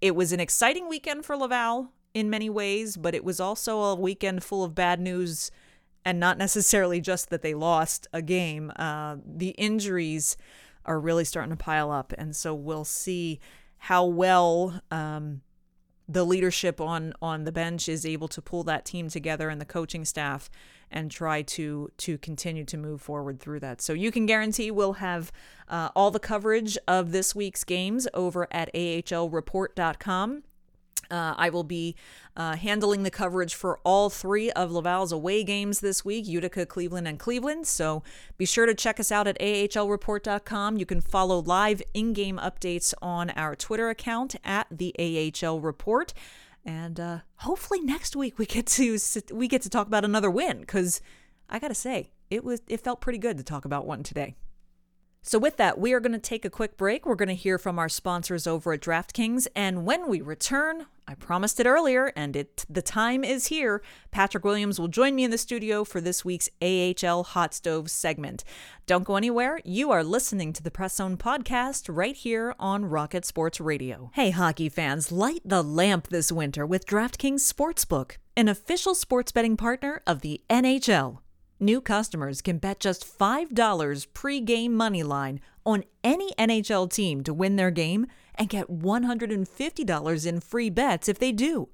it 0.00 0.14
was 0.14 0.32
an 0.32 0.40
exciting 0.40 0.88
weekend 0.88 1.24
for 1.24 1.36
Laval 1.36 1.92
in 2.14 2.30
many 2.30 2.50
ways, 2.50 2.96
but 2.96 3.14
it 3.14 3.24
was 3.24 3.40
also 3.40 3.80
a 3.80 3.94
weekend 3.94 4.44
full 4.44 4.64
of 4.64 4.74
bad 4.74 5.00
news 5.00 5.50
and 6.04 6.20
not 6.20 6.38
necessarily 6.38 7.00
just 7.00 7.30
that 7.30 7.42
they 7.42 7.54
lost 7.54 8.06
a 8.12 8.22
game. 8.22 8.72
Uh, 8.76 9.16
the 9.24 9.50
injuries 9.50 10.36
are 10.84 10.98
really 10.98 11.24
starting 11.24 11.50
to 11.50 11.56
pile 11.56 11.90
up. 11.90 12.12
And 12.16 12.34
so 12.34 12.54
we'll 12.54 12.84
see 12.84 13.40
how 13.78 14.04
well 14.04 14.80
um, 14.90 15.42
the 16.08 16.24
leadership 16.24 16.80
on 16.80 17.12
on 17.20 17.44
the 17.44 17.52
bench 17.52 17.88
is 17.88 18.06
able 18.06 18.28
to 18.28 18.42
pull 18.42 18.64
that 18.64 18.84
team 18.84 19.08
together 19.08 19.50
and 19.50 19.60
the 19.60 19.66
coaching 19.66 20.04
staff 20.04 20.50
and 20.90 21.10
try 21.10 21.42
to 21.42 21.90
to 21.98 22.18
continue 22.18 22.64
to 22.64 22.76
move 22.76 23.00
forward 23.00 23.40
through 23.40 23.60
that. 23.60 23.80
So 23.80 23.92
you 23.92 24.10
can 24.10 24.26
guarantee 24.26 24.70
we'll 24.70 24.94
have 24.94 25.32
uh, 25.68 25.90
all 25.94 26.10
the 26.10 26.20
coverage 26.20 26.78
of 26.86 27.12
this 27.12 27.34
week's 27.34 27.64
games 27.64 28.08
over 28.14 28.48
at 28.50 28.72
ahlreport.com. 28.74 30.42
Uh, 31.10 31.34
I 31.36 31.48
will 31.48 31.64
be 31.64 31.96
uh, 32.36 32.56
handling 32.56 33.02
the 33.02 33.10
coverage 33.10 33.54
for 33.54 33.80
all 33.82 34.10
three 34.10 34.50
of 34.52 34.70
Laval's 34.70 35.12
away 35.12 35.42
games 35.42 35.80
this 35.80 36.04
week 36.04 36.26
Utica, 36.26 36.66
Cleveland, 36.66 37.08
and 37.08 37.18
Cleveland. 37.18 37.66
So 37.66 38.02
be 38.36 38.44
sure 38.44 38.66
to 38.66 38.74
check 38.74 39.00
us 39.00 39.10
out 39.10 39.26
at 39.26 39.38
ahlreport.com. 39.38 40.76
You 40.76 40.86
can 40.86 41.00
follow 41.00 41.40
live 41.40 41.82
in 41.94 42.12
game 42.12 42.38
updates 42.38 42.92
on 43.00 43.30
our 43.30 43.56
Twitter 43.56 43.88
account 43.88 44.36
at 44.44 44.66
the 44.70 44.94
AHL 44.98 45.60
Report. 45.60 46.12
And 46.68 47.00
uh, 47.00 47.18
hopefully 47.36 47.80
next 47.80 48.14
week 48.14 48.38
we 48.38 48.44
get 48.44 48.66
to 48.66 48.98
we 49.32 49.48
get 49.48 49.62
to 49.62 49.70
talk 49.70 49.86
about 49.86 50.04
another 50.04 50.30
win 50.30 50.60
because 50.60 51.00
I 51.48 51.58
gotta 51.58 51.74
say 51.74 52.10
it 52.28 52.44
was 52.44 52.60
it 52.68 52.80
felt 52.80 53.00
pretty 53.00 53.18
good 53.18 53.38
to 53.38 53.42
talk 53.42 53.64
about 53.64 53.86
one 53.86 54.02
today. 54.02 54.36
So, 55.22 55.38
with 55.38 55.56
that, 55.56 55.78
we 55.78 55.94
are 55.94 56.00
going 56.00 56.12
to 56.12 56.18
take 56.18 56.44
a 56.44 56.50
quick 56.50 56.76
break. 56.76 57.04
We're 57.04 57.16
going 57.16 57.28
to 57.28 57.34
hear 57.34 57.58
from 57.58 57.78
our 57.78 57.88
sponsors 57.88 58.46
over 58.46 58.72
at 58.72 58.80
DraftKings. 58.80 59.48
And 59.54 59.84
when 59.84 60.08
we 60.08 60.20
return, 60.20 60.86
I 61.08 61.14
promised 61.14 61.58
it 61.58 61.66
earlier, 61.66 62.12
and 62.16 62.36
it 62.36 62.66
the 62.68 62.82
time 62.82 63.24
is 63.24 63.46
here. 63.46 63.80
Patrick 64.10 64.44
Williams 64.44 64.78
will 64.78 64.88
join 64.88 65.14
me 65.14 65.24
in 65.24 65.30
the 65.30 65.38
studio 65.38 65.82
for 65.82 66.02
this 66.02 66.22
week's 66.22 66.50
AHL 66.60 67.22
Hot 67.22 67.54
Stove 67.54 67.90
segment. 67.90 68.44
Don't 68.84 69.04
go 69.04 69.16
anywhere. 69.16 69.58
You 69.64 69.90
are 69.90 70.04
listening 70.04 70.52
to 70.52 70.62
the 70.62 70.70
Press 70.70 70.96
Zone 70.96 71.16
podcast 71.16 71.86
right 71.88 72.14
here 72.14 72.54
on 72.58 72.84
Rocket 72.84 73.24
Sports 73.24 73.58
Radio. 73.58 74.10
Hey, 74.12 74.28
hockey 74.28 74.68
fans, 74.68 75.10
light 75.10 75.40
the 75.46 75.62
lamp 75.62 76.08
this 76.08 76.30
winter 76.30 76.66
with 76.66 76.86
DraftKings 76.86 77.50
Sportsbook, 77.50 78.18
an 78.36 78.48
official 78.48 78.94
sports 78.94 79.32
betting 79.32 79.56
partner 79.56 80.02
of 80.06 80.20
the 80.20 80.42
NHL. 80.50 81.20
New 81.58 81.80
customers 81.80 82.42
can 82.42 82.58
bet 82.58 82.80
just 82.80 83.18
$5 83.18 84.06
pre-game 84.12 84.74
money 84.74 85.02
line 85.02 85.40
on 85.68 85.84
any 86.02 86.32
NHL 86.38 86.90
team 86.90 87.22
to 87.22 87.34
win 87.34 87.56
their 87.56 87.70
game 87.70 88.06
and 88.34 88.48
get 88.48 88.68
$150 88.68 90.26
in 90.26 90.40
free 90.40 90.70
bets 90.70 91.08
if 91.10 91.18
they 91.18 91.30
do. 91.30 91.68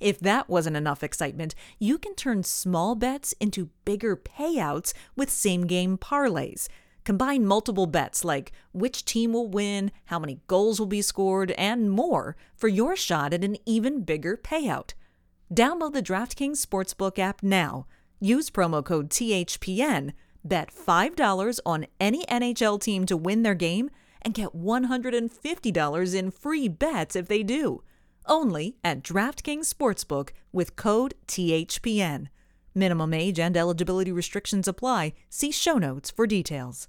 If 0.00 0.18
that 0.20 0.48
wasn't 0.48 0.78
enough 0.78 1.02
excitement, 1.02 1.54
you 1.78 1.98
can 1.98 2.14
turn 2.14 2.44
small 2.44 2.94
bets 2.94 3.34
into 3.38 3.68
bigger 3.84 4.16
payouts 4.16 4.94
with 5.14 5.28
same 5.28 5.66
game 5.66 5.98
parlays. 5.98 6.68
Combine 7.04 7.44
multiple 7.44 7.86
bets 7.86 8.24
like 8.24 8.52
which 8.72 9.04
team 9.04 9.34
will 9.34 9.48
win, 9.48 9.92
how 10.06 10.18
many 10.18 10.40
goals 10.46 10.80
will 10.80 10.86
be 10.86 11.02
scored, 11.02 11.50
and 11.52 11.90
more 11.90 12.36
for 12.54 12.68
your 12.68 12.96
shot 12.96 13.34
at 13.34 13.44
an 13.44 13.58
even 13.66 14.00
bigger 14.00 14.36
payout. 14.36 14.94
Download 15.52 15.92
the 15.92 16.02
DraftKings 16.02 16.64
Sportsbook 16.64 17.18
app 17.18 17.42
now 17.42 17.86
Use 18.20 18.48
promo 18.48 18.82
code 18.82 19.10
THPN, 19.10 20.12
bet 20.48 20.70
$5 20.72 21.60
on 21.66 21.86
any 22.00 22.24
NHL 22.26 22.80
team 22.80 23.06
to 23.06 23.16
win 23.16 23.42
their 23.42 23.54
game, 23.54 23.90
and 24.22 24.34
get 24.34 24.56
$150 24.56 26.14
in 26.14 26.30
free 26.30 26.68
bets 26.68 27.16
if 27.16 27.28
they 27.28 27.42
do. 27.42 27.82
Only 28.26 28.76
at 28.82 29.02
DraftKings 29.02 29.72
Sportsbook 29.72 30.30
with 30.52 30.74
code 30.76 31.14
THPN. 31.28 32.28
Minimum 32.74 33.14
age 33.14 33.38
and 33.38 33.56
eligibility 33.56 34.12
restrictions 34.12 34.66
apply. 34.66 35.12
See 35.30 35.52
show 35.52 35.78
notes 35.78 36.10
for 36.10 36.26
details. 36.26 36.88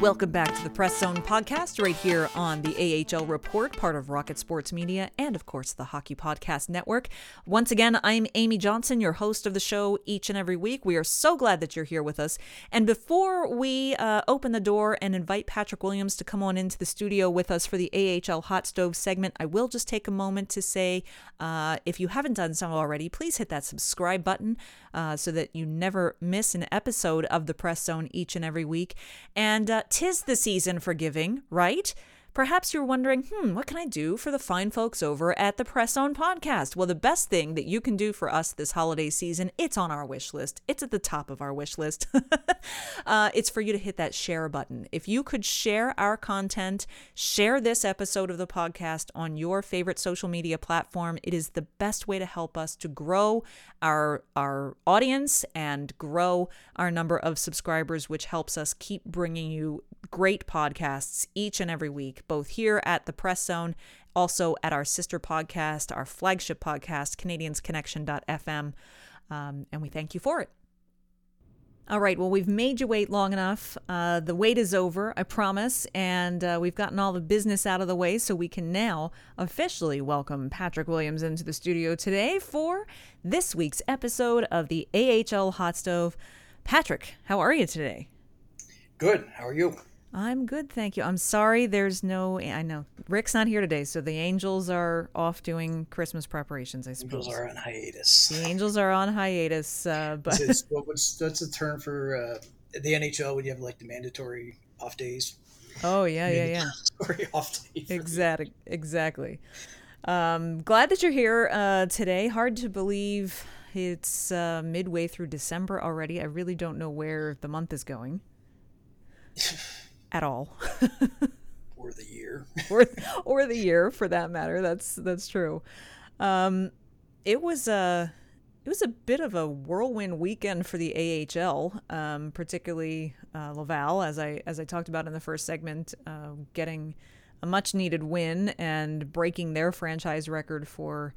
Welcome 0.00 0.30
back 0.30 0.54
to 0.54 0.62
the 0.62 0.70
Press 0.70 0.96
Zone 0.96 1.16
podcast, 1.16 1.82
right 1.82 1.96
here 1.96 2.30
on 2.36 2.62
the 2.62 3.04
AHL 3.12 3.26
Report, 3.26 3.76
part 3.76 3.96
of 3.96 4.10
Rocket 4.10 4.38
Sports 4.38 4.72
Media, 4.72 5.10
and 5.18 5.34
of 5.34 5.44
course 5.44 5.72
the 5.72 5.86
Hockey 5.86 6.14
Podcast 6.14 6.68
Network. 6.68 7.08
Once 7.44 7.72
again, 7.72 7.98
I'm 8.04 8.28
Amy 8.36 8.58
Johnson, 8.58 9.00
your 9.00 9.14
host 9.14 9.44
of 9.44 9.54
the 9.54 9.60
show 9.60 9.98
each 10.04 10.30
and 10.30 10.38
every 10.38 10.54
week. 10.54 10.84
We 10.84 10.94
are 10.94 11.02
so 11.02 11.36
glad 11.36 11.60
that 11.60 11.74
you're 11.74 11.84
here 11.84 12.02
with 12.02 12.20
us. 12.20 12.38
And 12.70 12.86
before 12.86 13.52
we 13.52 13.96
uh, 13.96 14.22
open 14.28 14.52
the 14.52 14.60
door 14.60 14.96
and 15.02 15.16
invite 15.16 15.48
Patrick 15.48 15.82
Williams 15.82 16.14
to 16.18 16.24
come 16.24 16.44
on 16.44 16.56
into 16.56 16.78
the 16.78 16.86
studio 16.86 17.28
with 17.28 17.50
us 17.50 17.66
for 17.66 17.76
the 17.76 17.90
AHL 17.92 18.42
Hot 18.42 18.68
Stove 18.68 18.94
segment, 18.94 19.34
I 19.40 19.46
will 19.46 19.66
just 19.66 19.88
take 19.88 20.06
a 20.06 20.12
moment 20.12 20.48
to 20.50 20.62
say 20.62 21.02
uh, 21.40 21.78
if 21.84 21.98
you 21.98 22.06
haven't 22.06 22.34
done 22.34 22.54
so 22.54 22.68
already, 22.68 23.08
please 23.08 23.38
hit 23.38 23.48
that 23.48 23.64
subscribe 23.64 24.22
button 24.22 24.58
uh, 24.94 25.16
so 25.16 25.30
that 25.32 25.54
you 25.54 25.66
never 25.66 26.16
miss 26.20 26.54
an 26.54 26.66
episode 26.72 27.24
of 27.26 27.46
the 27.46 27.54
Press 27.54 27.82
Zone 27.82 28.08
each 28.12 28.36
and 28.36 28.44
every 28.44 28.64
week. 28.64 28.94
And 29.34 29.70
uh, 29.70 29.82
tis 29.90 30.22
the 30.22 30.36
season 30.36 30.80
for 30.80 30.94
giving, 30.94 31.42
right? 31.50 31.94
Perhaps 32.34 32.72
you're 32.72 32.84
wondering, 32.84 33.24
hmm, 33.32 33.54
what 33.54 33.66
can 33.66 33.76
I 33.76 33.86
do 33.86 34.16
for 34.16 34.30
the 34.30 34.38
fine 34.38 34.70
folks 34.70 35.02
over 35.02 35.36
at 35.38 35.56
the 35.56 35.64
Press 35.64 35.94
Zone 35.94 36.14
podcast? 36.14 36.76
Well, 36.76 36.86
the 36.86 36.94
best 36.94 37.28
thing 37.28 37.54
that 37.54 37.64
you 37.64 37.80
can 37.80 37.96
do 37.96 38.12
for 38.12 38.32
us 38.32 38.52
this 38.52 38.72
holiday 38.72 39.10
season, 39.10 39.50
it's 39.58 39.76
on 39.76 39.90
our 39.90 40.06
wish 40.06 40.32
list. 40.32 40.60
It's 40.68 40.82
at 40.82 40.92
the 40.92 41.00
top 41.00 41.30
of 41.30 41.42
our 41.42 41.52
wish 41.52 41.78
list. 41.78 42.06
uh, 43.06 43.30
it's 43.34 43.50
for 43.50 43.60
you 43.60 43.72
to 43.72 43.78
hit 43.78 43.96
that 43.96 44.14
share 44.14 44.48
button. 44.48 44.86
If 44.92 45.08
you 45.08 45.24
could 45.24 45.44
share 45.44 45.98
our 45.98 46.16
content, 46.16 46.86
share 47.14 47.60
this 47.60 47.84
episode 47.84 48.30
of 48.30 48.38
the 48.38 48.46
podcast 48.46 49.10
on 49.14 49.36
your 49.36 49.60
favorite 49.60 49.98
social 49.98 50.28
media 50.28 50.58
platform, 50.58 51.18
it 51.22 51.34
is 51.34 51.50
the 51.50 51.62
best 51.62 52.06
way 52.06 52.20
to 52.20 52.26
help 52.26 52.56
us 52.56 52.76
to 52.76 52.88
grow 52.88 53.42
our 53.82 54.22
our 54.36 54.76
audience 54.86 55.44
and 55.54 55.96
grow 55.98 56.48
our 56.76 56.90
number 56.90 57.18
of 57.18 57.38
subscribers, 57.38 58.08
which 58.08 58.26
helps 58.26 58.56
us 58.56 58.74
keep 58.74 59.04
bringing 59.04 59.50
you 59.50 59.82
great 60.10 60.46
podcasts 60.46 61.26
each 61.34 61.60
and 61.60 61.70
every 61.70 61.88
week, 61.88 62.22
both 62.28 62.48
here 62.48 62.80
at 62.84 63.06
the 63.06 63.12
Press 63.12 63.44
Zone, 63.44 63.74
also 64.14 64.56
at 64.62 64.72
our 64.72 64.84
sister 64.84 65.20
podcast, 65.20 65.94
our 65.96 66.04
flagship 66.04 66.60
podcast, 66.60 67.16
CanadiensConnection.fm. 67.16 68.72
Um, 69.30 69.66
and 69.72 69.82
we 69.82 69.88
thank 69.88 70.14
you 70.14 70.20
for 70.20 70.40
it. 70.40 70.50
All 71.90 72.00
right, 72.00 72.18
well, 72.18 72.28
we've 72.28 72.48
made 72.48 72.80
you 72.80 72.86
wait 72.86 73.08
long 73.08 73.32
enough. 73.32 73.78
Uh, 73.88 74.20
the 74.20 74.34
wait 74.34 74.58
is 74.58 74.74
over, 74.74 75.14
I 75.16 75.22
promise, 75.22 75.86
and 75.94 76.44
uh, 76.44 76.58
we've 76.60 76.74
gotten 76.74 76.98
all 76.98 77.14
the 77.14 77.20
business 77.20 77.64
out 77.64 77.80
of 77.80 77.88
the 77.88 77.96
way, 77.96 78.18
so 78.18 78.34
we 78.34 78.46
can 78.46 78.70
now 78.70 79.10
officially 79.38 80.02
welcome 80.02 80.50
Patrick 80.50 80.86
Williams 80.86 81.22
into 81.22 81.44
the 81.44 81.54
studio 81.54 81.94
today 81.94 82.38
for 82.40 82.86
this 83.24 83.54
week's 83.54 83.80
episode 83.88 84.44
of 84.50 84.68
the 84.68 84.86
AHL 84.92 85.52
Hot 85.52 85.76
Stove. 85.76 86.14
Patrick, 86.62 87.14
how 87.24 87.40
are 87.40 87.54
you 87.54 87.66
today? 87.66 88.08
Good. 88.98 89.24
How 89.32 89.46
are 89.46 89.54
you? 89.54 89.74
I'm 90.12 90.46
good, 90.46 90.70
thank 90.70 90.96
you. 90.96 91.02
I'm 91.02 91.18
sorry 91.18 91.66
there's 91.66 92.02
no 92.02 92.40
I 92.40 92.62
know 92.62 92.86
Rick's 93.08 93.34
not 93.34 93.46
here 93.46 93.60
today, 93.60 93.84
so 93.84 94.00
the 94.00 94.16
Angels 94.16 94.70
are 94.70 95.10
off 95.14 95.42
doing 95.42 95.86
Christmas 95.90 96.26
preparations, 96.26 96.88
I 96.88 96.94
suppose. 96.94 97.26
Angels 97.26 97.34
are 97.34 97.48
on 97.48 97.56
hiatus. 97.56 98.28
The 98.28 98.46
Angels 98.46 98.76
are 98.76 98.90
on 98.90 99.12
hiatus, 99.12 99.86
uh, 99.86 100.16
but 100.22 100.40
it's, 100.40 100.64
what's 100.70 101.16
that's 101.16 101.42
a 101.42 101.50
term 101.50 101.80
for 101.80 102.16
uh, 102.16 102.78
the 102.80 102.92
NHL 102.92 103.36
when 103.36 103.44
you 103.44 103.50
have 103.50 103.60
like 103.60 103.78
the 103.78 103.84
mandatory 103.84 104.58
off 104.80 104.96
days. 104.96 105.36
Oh 105.84 106.04
yeah, 106.04 106.28
yeah, 106.30 106.46
yeah. 106.46 106.70
Mandatory 107.00 107.28
off 107.32 107.72
days. 107.74 107.90
Exactly, 107.90 108.52
exactly. 108.66 109.40
Um, 110.04 110.62
glad 110.62 110.90
that 110.90 111.02
you're 111.02 111.12
here 111.12 111.50
uh, 111.52 111.86
today. 111.86 112.28
Hard 112.28 112.56
to 112.58 112.68
believe 112.68 113.44
it's 113.74 114.32
uh, 114.32 114.62
midway 114.64 115.06
through 115.06 115.26
December 115.26 115.82
already. 115.82 116.20
I 116.20 116.24
really 116.24 116.54
don't 116.54 116.78
know 116.78 116.90
where 116.90 117.36
the 117.40 117.48
month 117.48 117.72
is 117.72 117.84
going 117.84 118.20
at 120.12 120.22
all. 120.22 120.56
or 121.76 121.92
the 121.92 122.06
year. 122.06 122.46
or 122.70 122.86
or 123.24 123.46
the 123.46 123.56
year 123.56 123.90
for 123.90 124.08
that 124.08 124.30
matter. 124.30 124.60
That's 124.60 124.94
that's 124.96 125.28
true. 125.28 125.62
Um, 126.20 126.70
it 127.24 127.40
was 127.40 127.68
a 127.68 128.12
it 128.64 128.68
was 128.68 128.82
a 128.82 128.88
bit 128.88 129.20
of 129.20 129.34
a 129.34 129.46
whirlwind 129.46 130.18
weekend 130.18 130.66
for 130.66 130.76
the 130.76 131.26
AHL, 131.36 131.80
um, 131.88 132.32
particularly 132.32 133.14
uh, 133.34 133.52
Laval, 133.52 134.02
as 134.02 134.18
I 134.18 134.42
as 134.46 134.60
I 134.60 134.64
talked 134.64 134.88
about 134.88 135.06
in 135.06 135.12
the 135.12 135.20
first 135.20 135.46
segment, 135.46 135.94
uh, 136.06 136.32
getting 136.52 136.94
a 137.42 137.46
much 137.46 137.74
needed 137.74 138.02
win 138.02 138.50
and 138.58 139.12
breaking 139.12 139.54
their 139.54 139.72
franchise 139.72 140.28
record 140.28 140.68
for. 140.68 141.14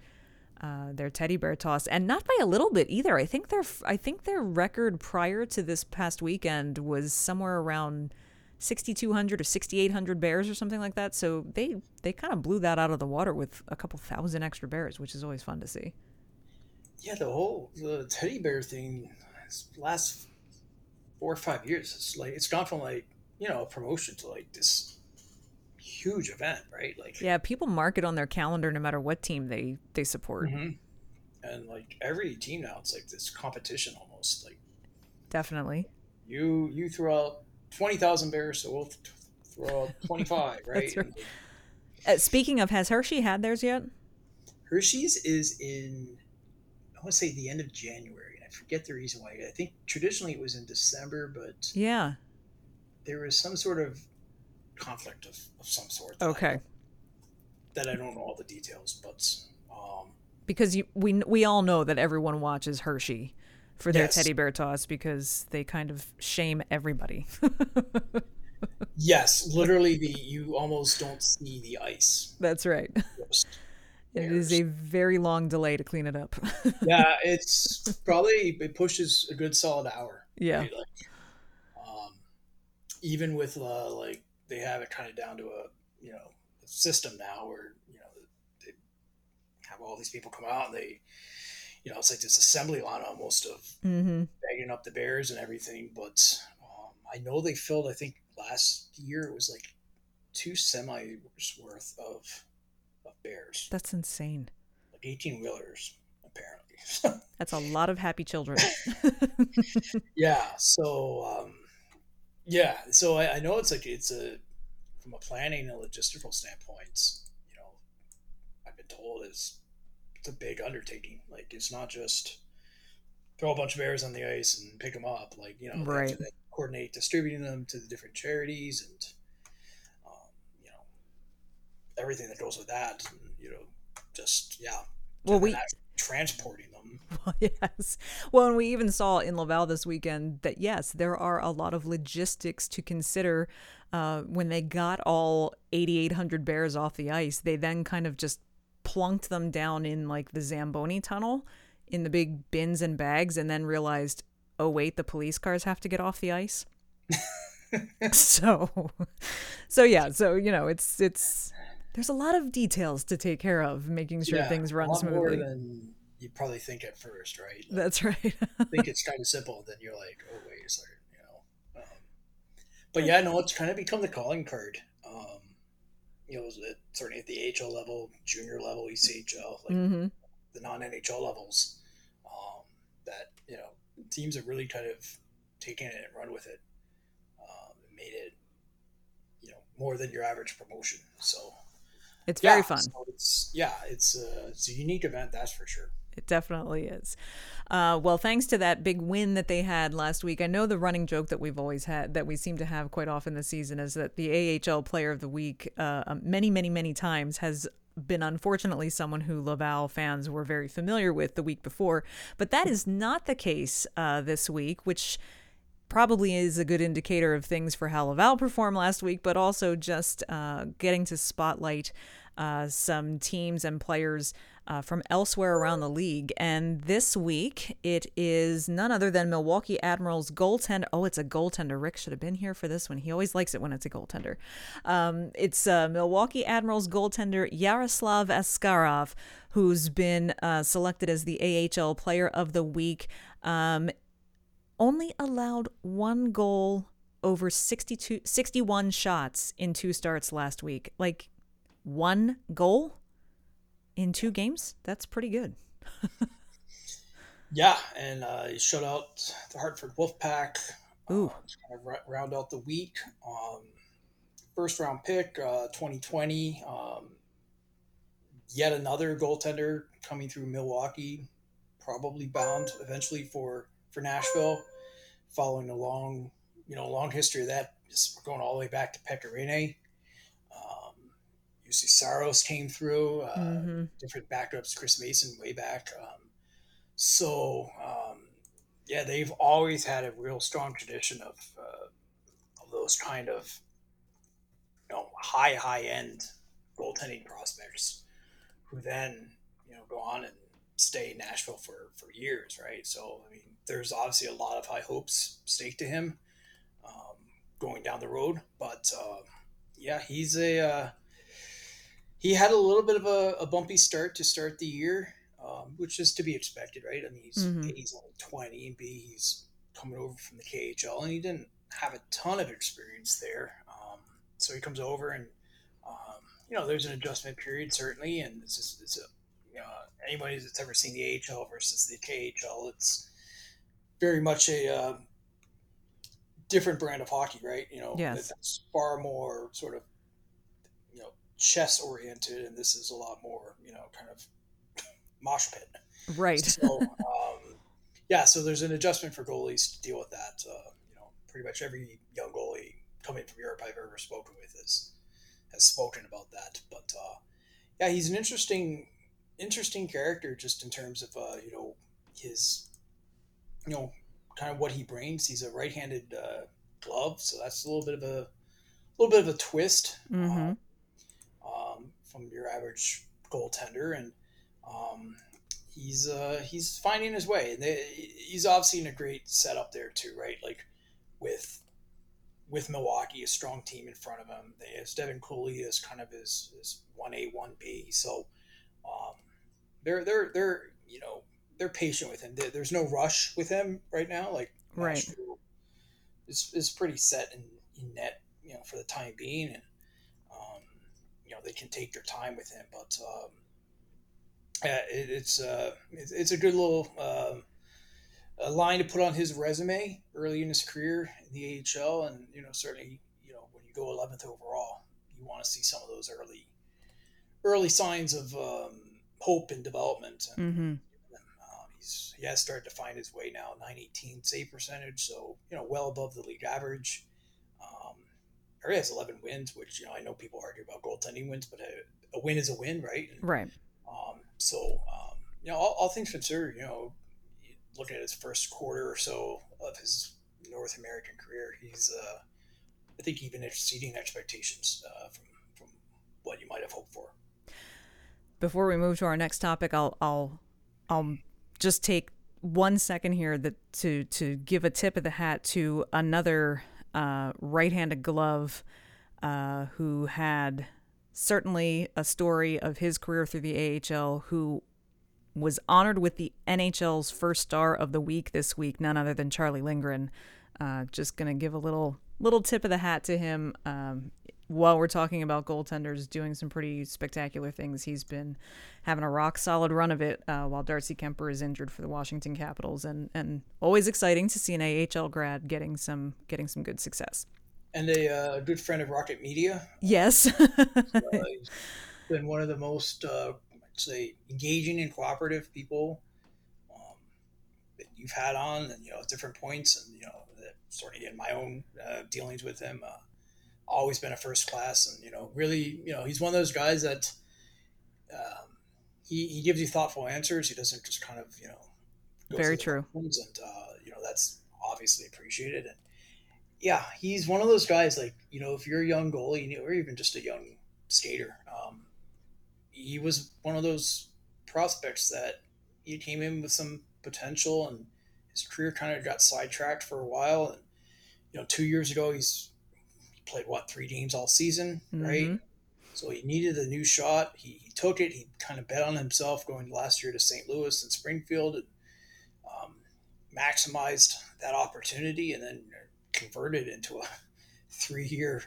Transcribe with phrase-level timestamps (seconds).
[0.63, 3.17] Uh, their teddy bear toss, and not by a little bit either.
[3.17, 8.13] I think their I think their record prior to this past weekend was somewhere around
[8.62, 11.15] 6200 or 6800 bears or something like that.
[11.15, 14.43] So they they kind of blew that out of the water with a couple thousand
[14.43, 15.93] extra bears which is always fun to see.
[17.00, 19.10] Yeah the whole the teddy bear thing
[19.78, 20.30] last
[21.19, 21.93] four or five years.
[21.95, 23.08] It's like it's gone from like
[23.39, 24.97] you know a promotion to like this
[25.80, 26.95] huge event right?
[27.00, 30.50] Like yeah people mark it on their calendar no matter what team they they support.
[30.50, 30.69] Mm-hmm.
[31.43, 34.60] and like every team now it's like this competition almost like
[35.32, 35.89] definitely.
[36.28, 37.38] You you throw out
[37.75, 38.89] 20,000 bears, so we'll
[39.43, 40.93] throw out 25, right?
[40.95, 41.13] right.
[42.07, 43.84] Uh, speaking of, has Hershey had theirs yet?
[44.63, 46.17] Hershey's is in,
[46.95, 48.39] I want to say the end of January.
[48.43, 49.31] I forget the reason why.
[49.47, 52.13] I think traditionally it was in December, but yeah,
[53.05, 53.99] there was some sort of
[54.75, 56.19] conflict of, of some sort.
[56.19, 56.47] That okay.
[56.47, 56.60] I
[57.73, 59.29] that I don't know all the details, but
[59.73, 60.07] um,
[60.45, 63.34] because you, we we all know that everyone watches Hershey
[63.81, 64.15] for their yes.
[64.15, 67.25] teddy bear toss because they kind of shame everybody.
[68.95, 72.35] yes, literally the you almost don't see the ice.
[72.39, 72.91] That's right.
[74.13, 76.35] It is a very long delay to clean it up.
[76.81, 80.27] yeah, it's probably it pushes a good solid hour.
[80.37, 80.59] Yeah.
[80.59, 80.71] Right?
[80.75, 82.09] Like, um,
[83.01, 85.63] even with uh, like they have it kind of down to a
[86.01, 86.31] you know
[86.65, 88.25] system now where you know
[88.65, 88.73] they
[89.69, 90.99] have all these people come out and they
[91.83, 94.23] you know, it's like this assembly line almost of mm-hmm.
[94.41, 95.89] bagging up the bears and everything.
[95.95, 99.73] But um, I know they filled, I think last year it was like
[100.33, 101.19] two semis
[101.61, 102.43] worth of,
[103.05, 103.67] of bears.
[103.71, 104.49] That's insane.
[104.93, 107.21] Like 18 wheelers, apparently.
[107.39, 108.59] That's a lot of happy children.
[110.15, 110.45] yeah.
[110.57, 111.53] So, um,
[112.45, 112.77] yeah.
[112.91, 114.37] So I, I know it's like, it's a,
[115.01, 116.99] from a planning and logistical standpoint,
[117.49, 117.71] you know,
[118.67, 119.61] I've been told is
[120.21, 121.19] it's a big undertaking.
[121.31, 122.38] Like it's not just
[123.39, 125.34] throw a bunch of bears on the ice and pick them up.
[125.38, 126.15] Like you know, right.
[126.51, 129.05] coordinate distributing them to the different charities and
[130.05, 130.29] um,
[130.63, 130.77] you know
[131.97, 133.03] everything that goes with that.
[133.10, 133.65] And, you know,
[134.13, 134.81] just yeah.
[135.23, 135.55] Well, we
[135.97, 136.99] transporting them.
[137.25, 137.97] Well, yes.
[138.31, 141.73] Well, and we even saw in Laval this weekend that yes, there are a lot
[141.73, 143.47] of logistics to consider.
[143.91, 148.39] Uh, when they got all 8,800 bears off the ice, they then kind of just
[148.83, 151.45] plunked them down in like the Zamboni tunnel
[151.87, 154.23] in the big bins and bags and then realized,
[154.57, 156.65] oh, wait, the police cars have to get off the ice.
[158.11, 158.91] so,
[159.67, 161.51] so yeah, so, you know, it's, it's,
[161.93, 165.37] there's a lot of details to take care of, making sure yeah, things run smoothly.
[165.37, 167.65] than you probably think at first, right?
[167.69, 168.15] Like, That's right.
[168.71, 171.81] think it's kind of simple, then you're like, oh wait a second, you know.
[171.81, 171.97] Um,
[172.93, 174.77] but yeah, no, it's kind of become the calling card
[176.31, 176.49] you know,
[176.93, 180.05] certainly at the AHL level, junior level, ECHL, like mm-hmm.
[180.53, 181.79] the non NHL levels,
[182.25, 182.61] um,
[183.05, 183.67] that you know
[184.09, 185.17] teams have really kind of
[185.59, 186.61] taken it and run with it,
[187.41, 188.31] um, and made it,
[189.41, 191.01] you know, more than your average promotion.
[191.19, 191.53] So
[192.27, 192.81] it's very fun.
[192.81, 195.89] So it's yeah, it's a, it's a unique event, that's for sure.
[196.17, 197.15] It definitely is.
[197.69, 200.78] Uh, well, thanks to that big win that they had last week, I know the
[200.78, 203.80] running joke that we've always had, that we seem to have quite often this season,
[203.80, 207.67] is that the AHL Player of the Week, uh, um, many, many, many times, has
[207.95, 212.04] been unfortunately someone who Laval fans were very familiar with the week before.
[212.38, 215.17] But that is not the case uh, this week, which
[215.89, 219.76] probably is a good indicator of things for how Laval performed last week, but also
[219.76, 221.91] just uh, getting to spotlight
[222.37, 224.33] uh, some teams and players
[224.67, 226.31] uh, from elsewhere around the league.
[226.37, 230.86] And this week, it is none other than Milwaukee Admirals goaltender.
[230.93, 231.82] Oh, it's a goaltender.
[231.82, 232.99] Rick should have been here for this one.
[232.99, 234.36] He always likes it when it's a goaltender.
[234.86, 239.13] Um, it's uh, Milwaukee Admirals goaltender Yaroslav Askarov,
[239.51, 243.07] who's been uh, selected as the AHL Player of the Week.
[243.43, 243.89] Um,
[244.79, 246.88] only allowed one goal
[247.23, 250.91] over 62, 61 shots in two starts last week.
[250.97, 251.29] Like
[251.84, 253.01] one goal?
[253.95, 254.75] in two games.
[254.84, 255.55] That's pretty good.
[257.51, 260.57] yeah, and uh, he shut out the Hartford Wolfpack.
[261.11, 261.27] Ooh.
[261.27, 261.29] Uh,
[261.69, 262.97] kind of round out the week.
[263.27, 263.61] Um,
[264.55, 266.63] first round pick, uh, 2020.
[266.67, 267.09] Um,
[268.53, 271.27] yet another goaltender coming through Milwaukee,
[271.84, 274.61] probably bound eventually for for Nashville,
[275.29, 276.32] following a long
[276.67, 278.99] you know long history of that, just going all the way back to.
[279.07, 279.75] Um,
[281.72, 283.84] Juuse Saros came through, uh, mm-hmm.
[283.99, 285.89] different backups, Chris Mason way back.
[285.99, 286.30] Um,
[286.95, 288.17] so um,
[288.88, 293.59] yeah, they've always had a real strong tradition of uh, of those kind of
[294.89, 296.26] you know high high end
[296.78, 298.03] goaltending prospects
[298.65, 299.32] who then
[299.67, 300.34] you know go on and
[300.76, 302.86] stay in Nashville for for years, right?
[302.86, 306.17] So I mean, there's obviously a lot of high hopes staked to him
[306.86, 307.15] um,
[307.59, 309.22] going down the road, but uh,
[309.78, 310.89] yeah, he's a uh,
[312.22, 315.13] he had a little bit of a, a, bumpy start to start the year,
[315.43, 317.03] um, which is to be expected, right?
[317.05, 317.69] I mean, he's mm-hmm.
[317.76, 319.45] he's only twenty, and B he's
[319.80, 321.47] coming over from the KHL, and he didn't
[321.80, 323.55] have a ton of experience there.
[323.67, 323.99] Um,
[324.38, 325.26] so he comes over and
[326.51, 329.03] you know, there's an adjustment period certainly, and it's just it's a
[329.53, 329.65] you know
[330.05, 333.09] anybody that's ever seen the AHL versus the KHL, it's
[334.01, 334.97] very much a uh,
[336.49, 337.67] different brand of hockey, right?
[337.72, 338.32] You know, yes.
[338.38, 339.84] it's far more sort of
[341.41, 344.23] chess oriented, and this is a lot more you know kind of
[345.21, 345.67] mosh pit,
[346.15, 346.39] right?
[346.39, 347.55] So, um,
[348.09, 350.45] yeah, so there's an adjustment for goalies to deal with that.
[350.47, 354.53] Uh, you know, pretty much every young goalie coming from Europe I've ever spoken with
[354.63, 354.91] is
[355.51, 356.61] has spoken about that.
[356.69, 357.15] But uh,
[357.79, 358.87] yeah, he's an interesting,
[359.39, 361.75] interesting character just in terms of uh, you know
[362.15, 362.69] his,
[363.65, 363.91] you know,
[364.37, 365.25] kind of what he brings.
[365.25, 366.41] He's a right-handed uh,
[366.81, 368.27] glove, so that's a little bit of a,
[368.99, 370.53] little bit of a twist mm-hmm.
[372.12, 374.12] From your average goaltender, and
[374.68, 375.16] um,
[375.74, 377.53] he's uh, he's finding his way.
[377.53, 380.38] And they, he's obviously in a great setup there too, right?
[380.43, 380.66] Like
[381.20, 381.62] with
[382.49, 384.53] with Milwaukee, a strong team in front of him.
[384.59, 387.88] They have Devin Cooley as kind of his his one A one B.
[387.91, 388.28] So
[388.86, 389.16] um,
[389.84, 391.24] they're they're they're you know
[391.57, 392.36] they're patient with him.
[392.36, 394.32] There's no rush with him right now.
[394.32, 395.03] Like right
[396.28, 397.43] is is pretty set in,
[397.82, 399.62] in net you know for the time being, and
[401.43, 402.65] they can take their time with him.
[402.71, 403.29] But um,
[404.63, 406.91] yeah, it, it's uh it's, it's a good little.
[406.99, 407.43] Um,
[408.43, 412.25] a line to put on his resume early in his career in the AHL, and
[412.33, 414.83] you know certainly you know when you go 11th overall,
[415.17, 416.47] you want to see some of those early
[417.43, 418.81] early signs of um,
[419.19, 420.27] hope and development.
[420.35, 420.73] And, mm-hmm.
[421.13, 425.57] uh, he's he has started to find his way now, 918 save percentage, so you
[425.57, 427.05] know well above the league average.
[427.61, 427.95] Um,
[428.70, 431.59] he has 11 wins, which you know I know people argue about goaltending wins, but
[431.62, 433.09] a, a win is a win, right?
[433.12, 433.49] And, right.
[433.89, 436.93] Um, so um, you know all, all things considered, you know
[437.78, 440.14] looking at his first quarter or so of his
[440.49, 442.20] North American career, he's uh,
[442.99, 445.68] I think even exceeding expectations uh, from from
[446.24, 447.14] what you might have hoped for.
[448.39, 450.39] Before we move to our next topic, I'll I'll
[450.89, 451.18] I'll
[451.59, 452.09] just take
[452.41, 457.33] one second here that to to give a tip of the hat to another uh,
[457.39, 458.63] right-handed glove
[459.21, 460.67] uh, who had
[461.13, 464.63] certainly a story of his career through the AHL who
[465.33, 469.29] was honored with the NHL's first star of the week this week, none other than
[469.29, 470.11] Charlie Lindgren.
[470.59, 473.53] Uh, just gonna give a little little tip of the hat to him.
[473.65, 474.11] Um,
[474.52, 478.36] while we're talking about goaltenders doing some pretty spectacular things, he's been
[478.84, 481.88] having a rock solid run of it uh, while Darcy Kuemper is injured for the
[481.88, 486.64] Washington Capitals, and and always exciting to see an AHL grad getting some getting some
[486.64, 487.26] good success.
[487.74, 489.70] And a uh, good friend of Rocket Media.
[489.80, 490.47] Yes, uh,
[492.10, 493.34] been one of the most uh,
[493.78, 496.02] say engaging and cooperative people
[496.76, 496.95] um,
[497.78, 500.12] that you've had on and you know at different points and you know
[500.70, 502.91] sort of in my own uh, dealings with him uh,
[503.68, 506.51] always been a first class and you know really you know he's one of those
[506.51, 507.12] guys that
[508.14, 508.47] um,
[509.07, 510.49] he, he gives you thoughtful answers.
[510.49, 512.86] He doesn't just kind of you know very true.
[512.93, 515.66] and uh, you know that's obviously appreciated.
[515.66, 515.76] And
[516.59, 519.74] yeah he's one of those guys like you know if you're a young goalie or
[519.74, 520.55] even just a young
[520.89, 521.82] skater um,
[522.70, 524.09] he was one of those
[524.45, 525.41] prospects that
[525.84, 527.86] he came in with some potential and
[528.32, 530.49] his career kind of got sidetracked for a while.
[530.49, 530.62] And,
[531.34, 532.51] you know, two years ago, he's he
[533.32, 535.05] played what, three games all season, mm-hmm.
[535.05, 535.39] right?
[535.93, 537.34] So he needed a new shot.
[537.36, 538.11] He, he, took it.
[538.11, 540.47] He kind of bet on himself going last year to St.
[540.47, 541.63] Louis and Springfield and
[542.45, 542.75] um,
[543.36, 545.61] maximized that opportunity and then
[546.13, 547.07] converted into a
[547.69, 548.43] three year,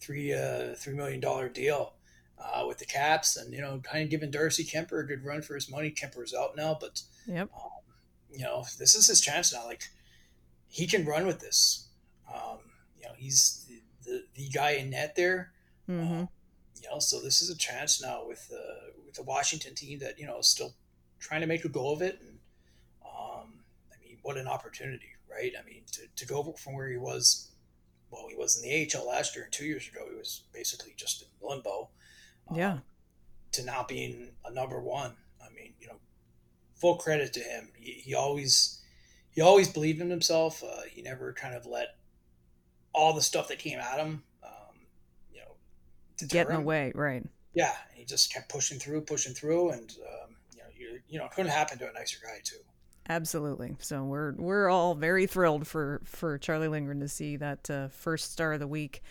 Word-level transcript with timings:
three, 0.00 0.32
uh, 0.32 0.74
$3 0.74 0.94
million 0.94 1.52
deal 1.52 1.94
uh, 2.38 2.64
with 2.66 2.78
the 2.78 2.84
Caps, 2.84 3.36
and 3.36 3.52
you 3.52 3.60
know, 3.60 3.80
kind 3.82 4.04
of 4.04 4.10
giving 4.10 4.30
Darcy 4.30 4.64
Kuemper 4.64 5.02
a 5.02 5.06
good 5.06 5.24
run 5.24 5.42
for 5.42 5.54
his 5.54 5.70
money. 5.70 5.90
Kuemper's 5.90 6.34
out 6.34 6.56
now, 6.56 6.76
but 6.78 7.02
yep. 7.26 7.48
Um, 7.54 7.70
you 8.30 8.42
know, 8.42 8.64
this 8.78 8.94
is 8.94 9.06
his 9.06 9.20
chance 9.20 9.52
now. 9.52 9.64
Like 9.64 9.84
he 10.68 10.86
can 10.86 11.04
run 11.04 11.26
with 11.26 11.40
this. 11.40 11.88
Um, 12.32 12.58
you 12.98 13.04
know, 13.04 13.14
he's 13.16 13.63
the, 14.04 14.24
the, 14.34 14.48
guy 14.48 14.72
in 14.72 14.90
net 14.90 15.14
there. 15.16 15.52
Mm-hmm. 15.88 16.12
Um, 16.12 16.28
you 16.82 16.88
know, 16.90 16.98
so 16.98 17.20
this 17.20 17.40
is 17.42 17.50
a 17.50 17.56
chance 17.56 18.02
now 18.02 18.26
with 18.26 18.50
uh, 18.52 18.90
with 19.04 19.14
the 19.14 19.22
Washington 19.22 19.74
team 19.74 19.98
that 20.00 20.18
you 20.18 20.26
know 20.26 20.38
is 20.38 20.48
still 20.48 20.74
trying 21.18 21.40
to 21.40 21.46
make 21.46 21.64
a 21.64 21.68
go 21.68 21.92
of 21.92 22.02
it. 22.02 22.20
And 22.20 22.38
um, 23.04 23.60
I 23.92 23.96
mean, 24.04 24.18
what 24.22 24.36
an 24.36 24.48
opportunity, 24.48 25.10
right? 25.30 25.52
I 25.58 25.64
mean, 25.64 25.82
to, 25.92 26.02
to 26.16 26.26
go 26.26 26.42
from 26.52 26.74
where 26.74 26.88
he 26.88 26.96
was, 26.96 27.50
well, 28.10 28.26
he 28.28 28.36
was 28.36 28.62
in 28.62 28.68
the 28.68 28.90
AHL 28.94 29.08
last 29.08 29.34
year, 29.34 29.44
and 29.44 29.52
two 29.52 29.64
years 29.64 29.88
ago 29.88 30.06
he 30.10 30.16
was 30.16 30.42
basically 30.52 30.94
just 30.96 31.22
in 31.22 31.28
limbo. 31.48 31.88
Um, 32.48 32.56
yeah. 32.56 32.78
To 33.52 33.64
now 33.64 33.84
being 33.88 34.32
a 34.44 34.52
number 34.52 34.80
one, 34.80 35.12
I 35.40 35.52
mean, 35.54 35.74
you 35.80 35.86
know, 35.86 35.96
full 36.74 36.96
credit 36.96 37.32
to 37.34 37.40
him. 37.40 37.68
He, 37.76 37.92
he 37.92 38.14
always 38.14 38.82
he 39.30 39.40
always 39.40 39.68
believed 39.68 40.00
in 40.00 40.10
himself. 40.10 40.62
Uh, 40.62 40.82
he 40.90 41.02
never 41.02 41.32
kind 41.32 41.54
of 41.54 41.66
let 41.66 41.96
all 42.94 43.12
the 43.12 43.22
stuff 43.22 43.48
that 43.48 43.58
came 43.58 43.78
at 43.78 43.98
him, 43.98 44.22
um, 44.42 44.76
you 45.32 45.40
know, 45.40 46.26
get 46.28 46.48
in 46.48 46.54
the 46.56 46.60
way, 46.60 46.92
right? 46.94 47.24
Yeah, 47.54 47.72
he 47.94 48.04
just 48.04 48.32
kept 48.32 48.48
pushing 48.48 48.78
through, 48.78 49.02
pushing 49.02 49.34
through, 49.34 49.70
and 49.70 49.94
um, 50.02 50.36
you 50.52 50.58
know, 50.58 50.64
you, 50.76 51.00
you 51.08 51.18
know, 51.18 51.28
couldn't 51.34 51.52
happen 51.52 51.78
to 51.78 51.88
a 51.88 51.92
nicer 51.92 52.18
guy 52.22 52.40
too. 52.42 52.56
Absolutely. 53.08 53.76
So 53.80 54.04
we're 54.04 54.32
we're 54.32 54.68
all 54.68 54.94
very 54.94 55.26
thrilled 55.26 55.66
for 55.66 56.00
for 56.04 56.38
Charlie 56.38 56.68
Lindgren 56.68 57.00
to 57.00 57.08
see 57.08 57.36
that 57.36 57.68
uh, 57.70 57.88
first 57.88 58.32
star 58.32 58.54
of 58.54 58.60
the 58.60 58.66
week. 58.66 59.02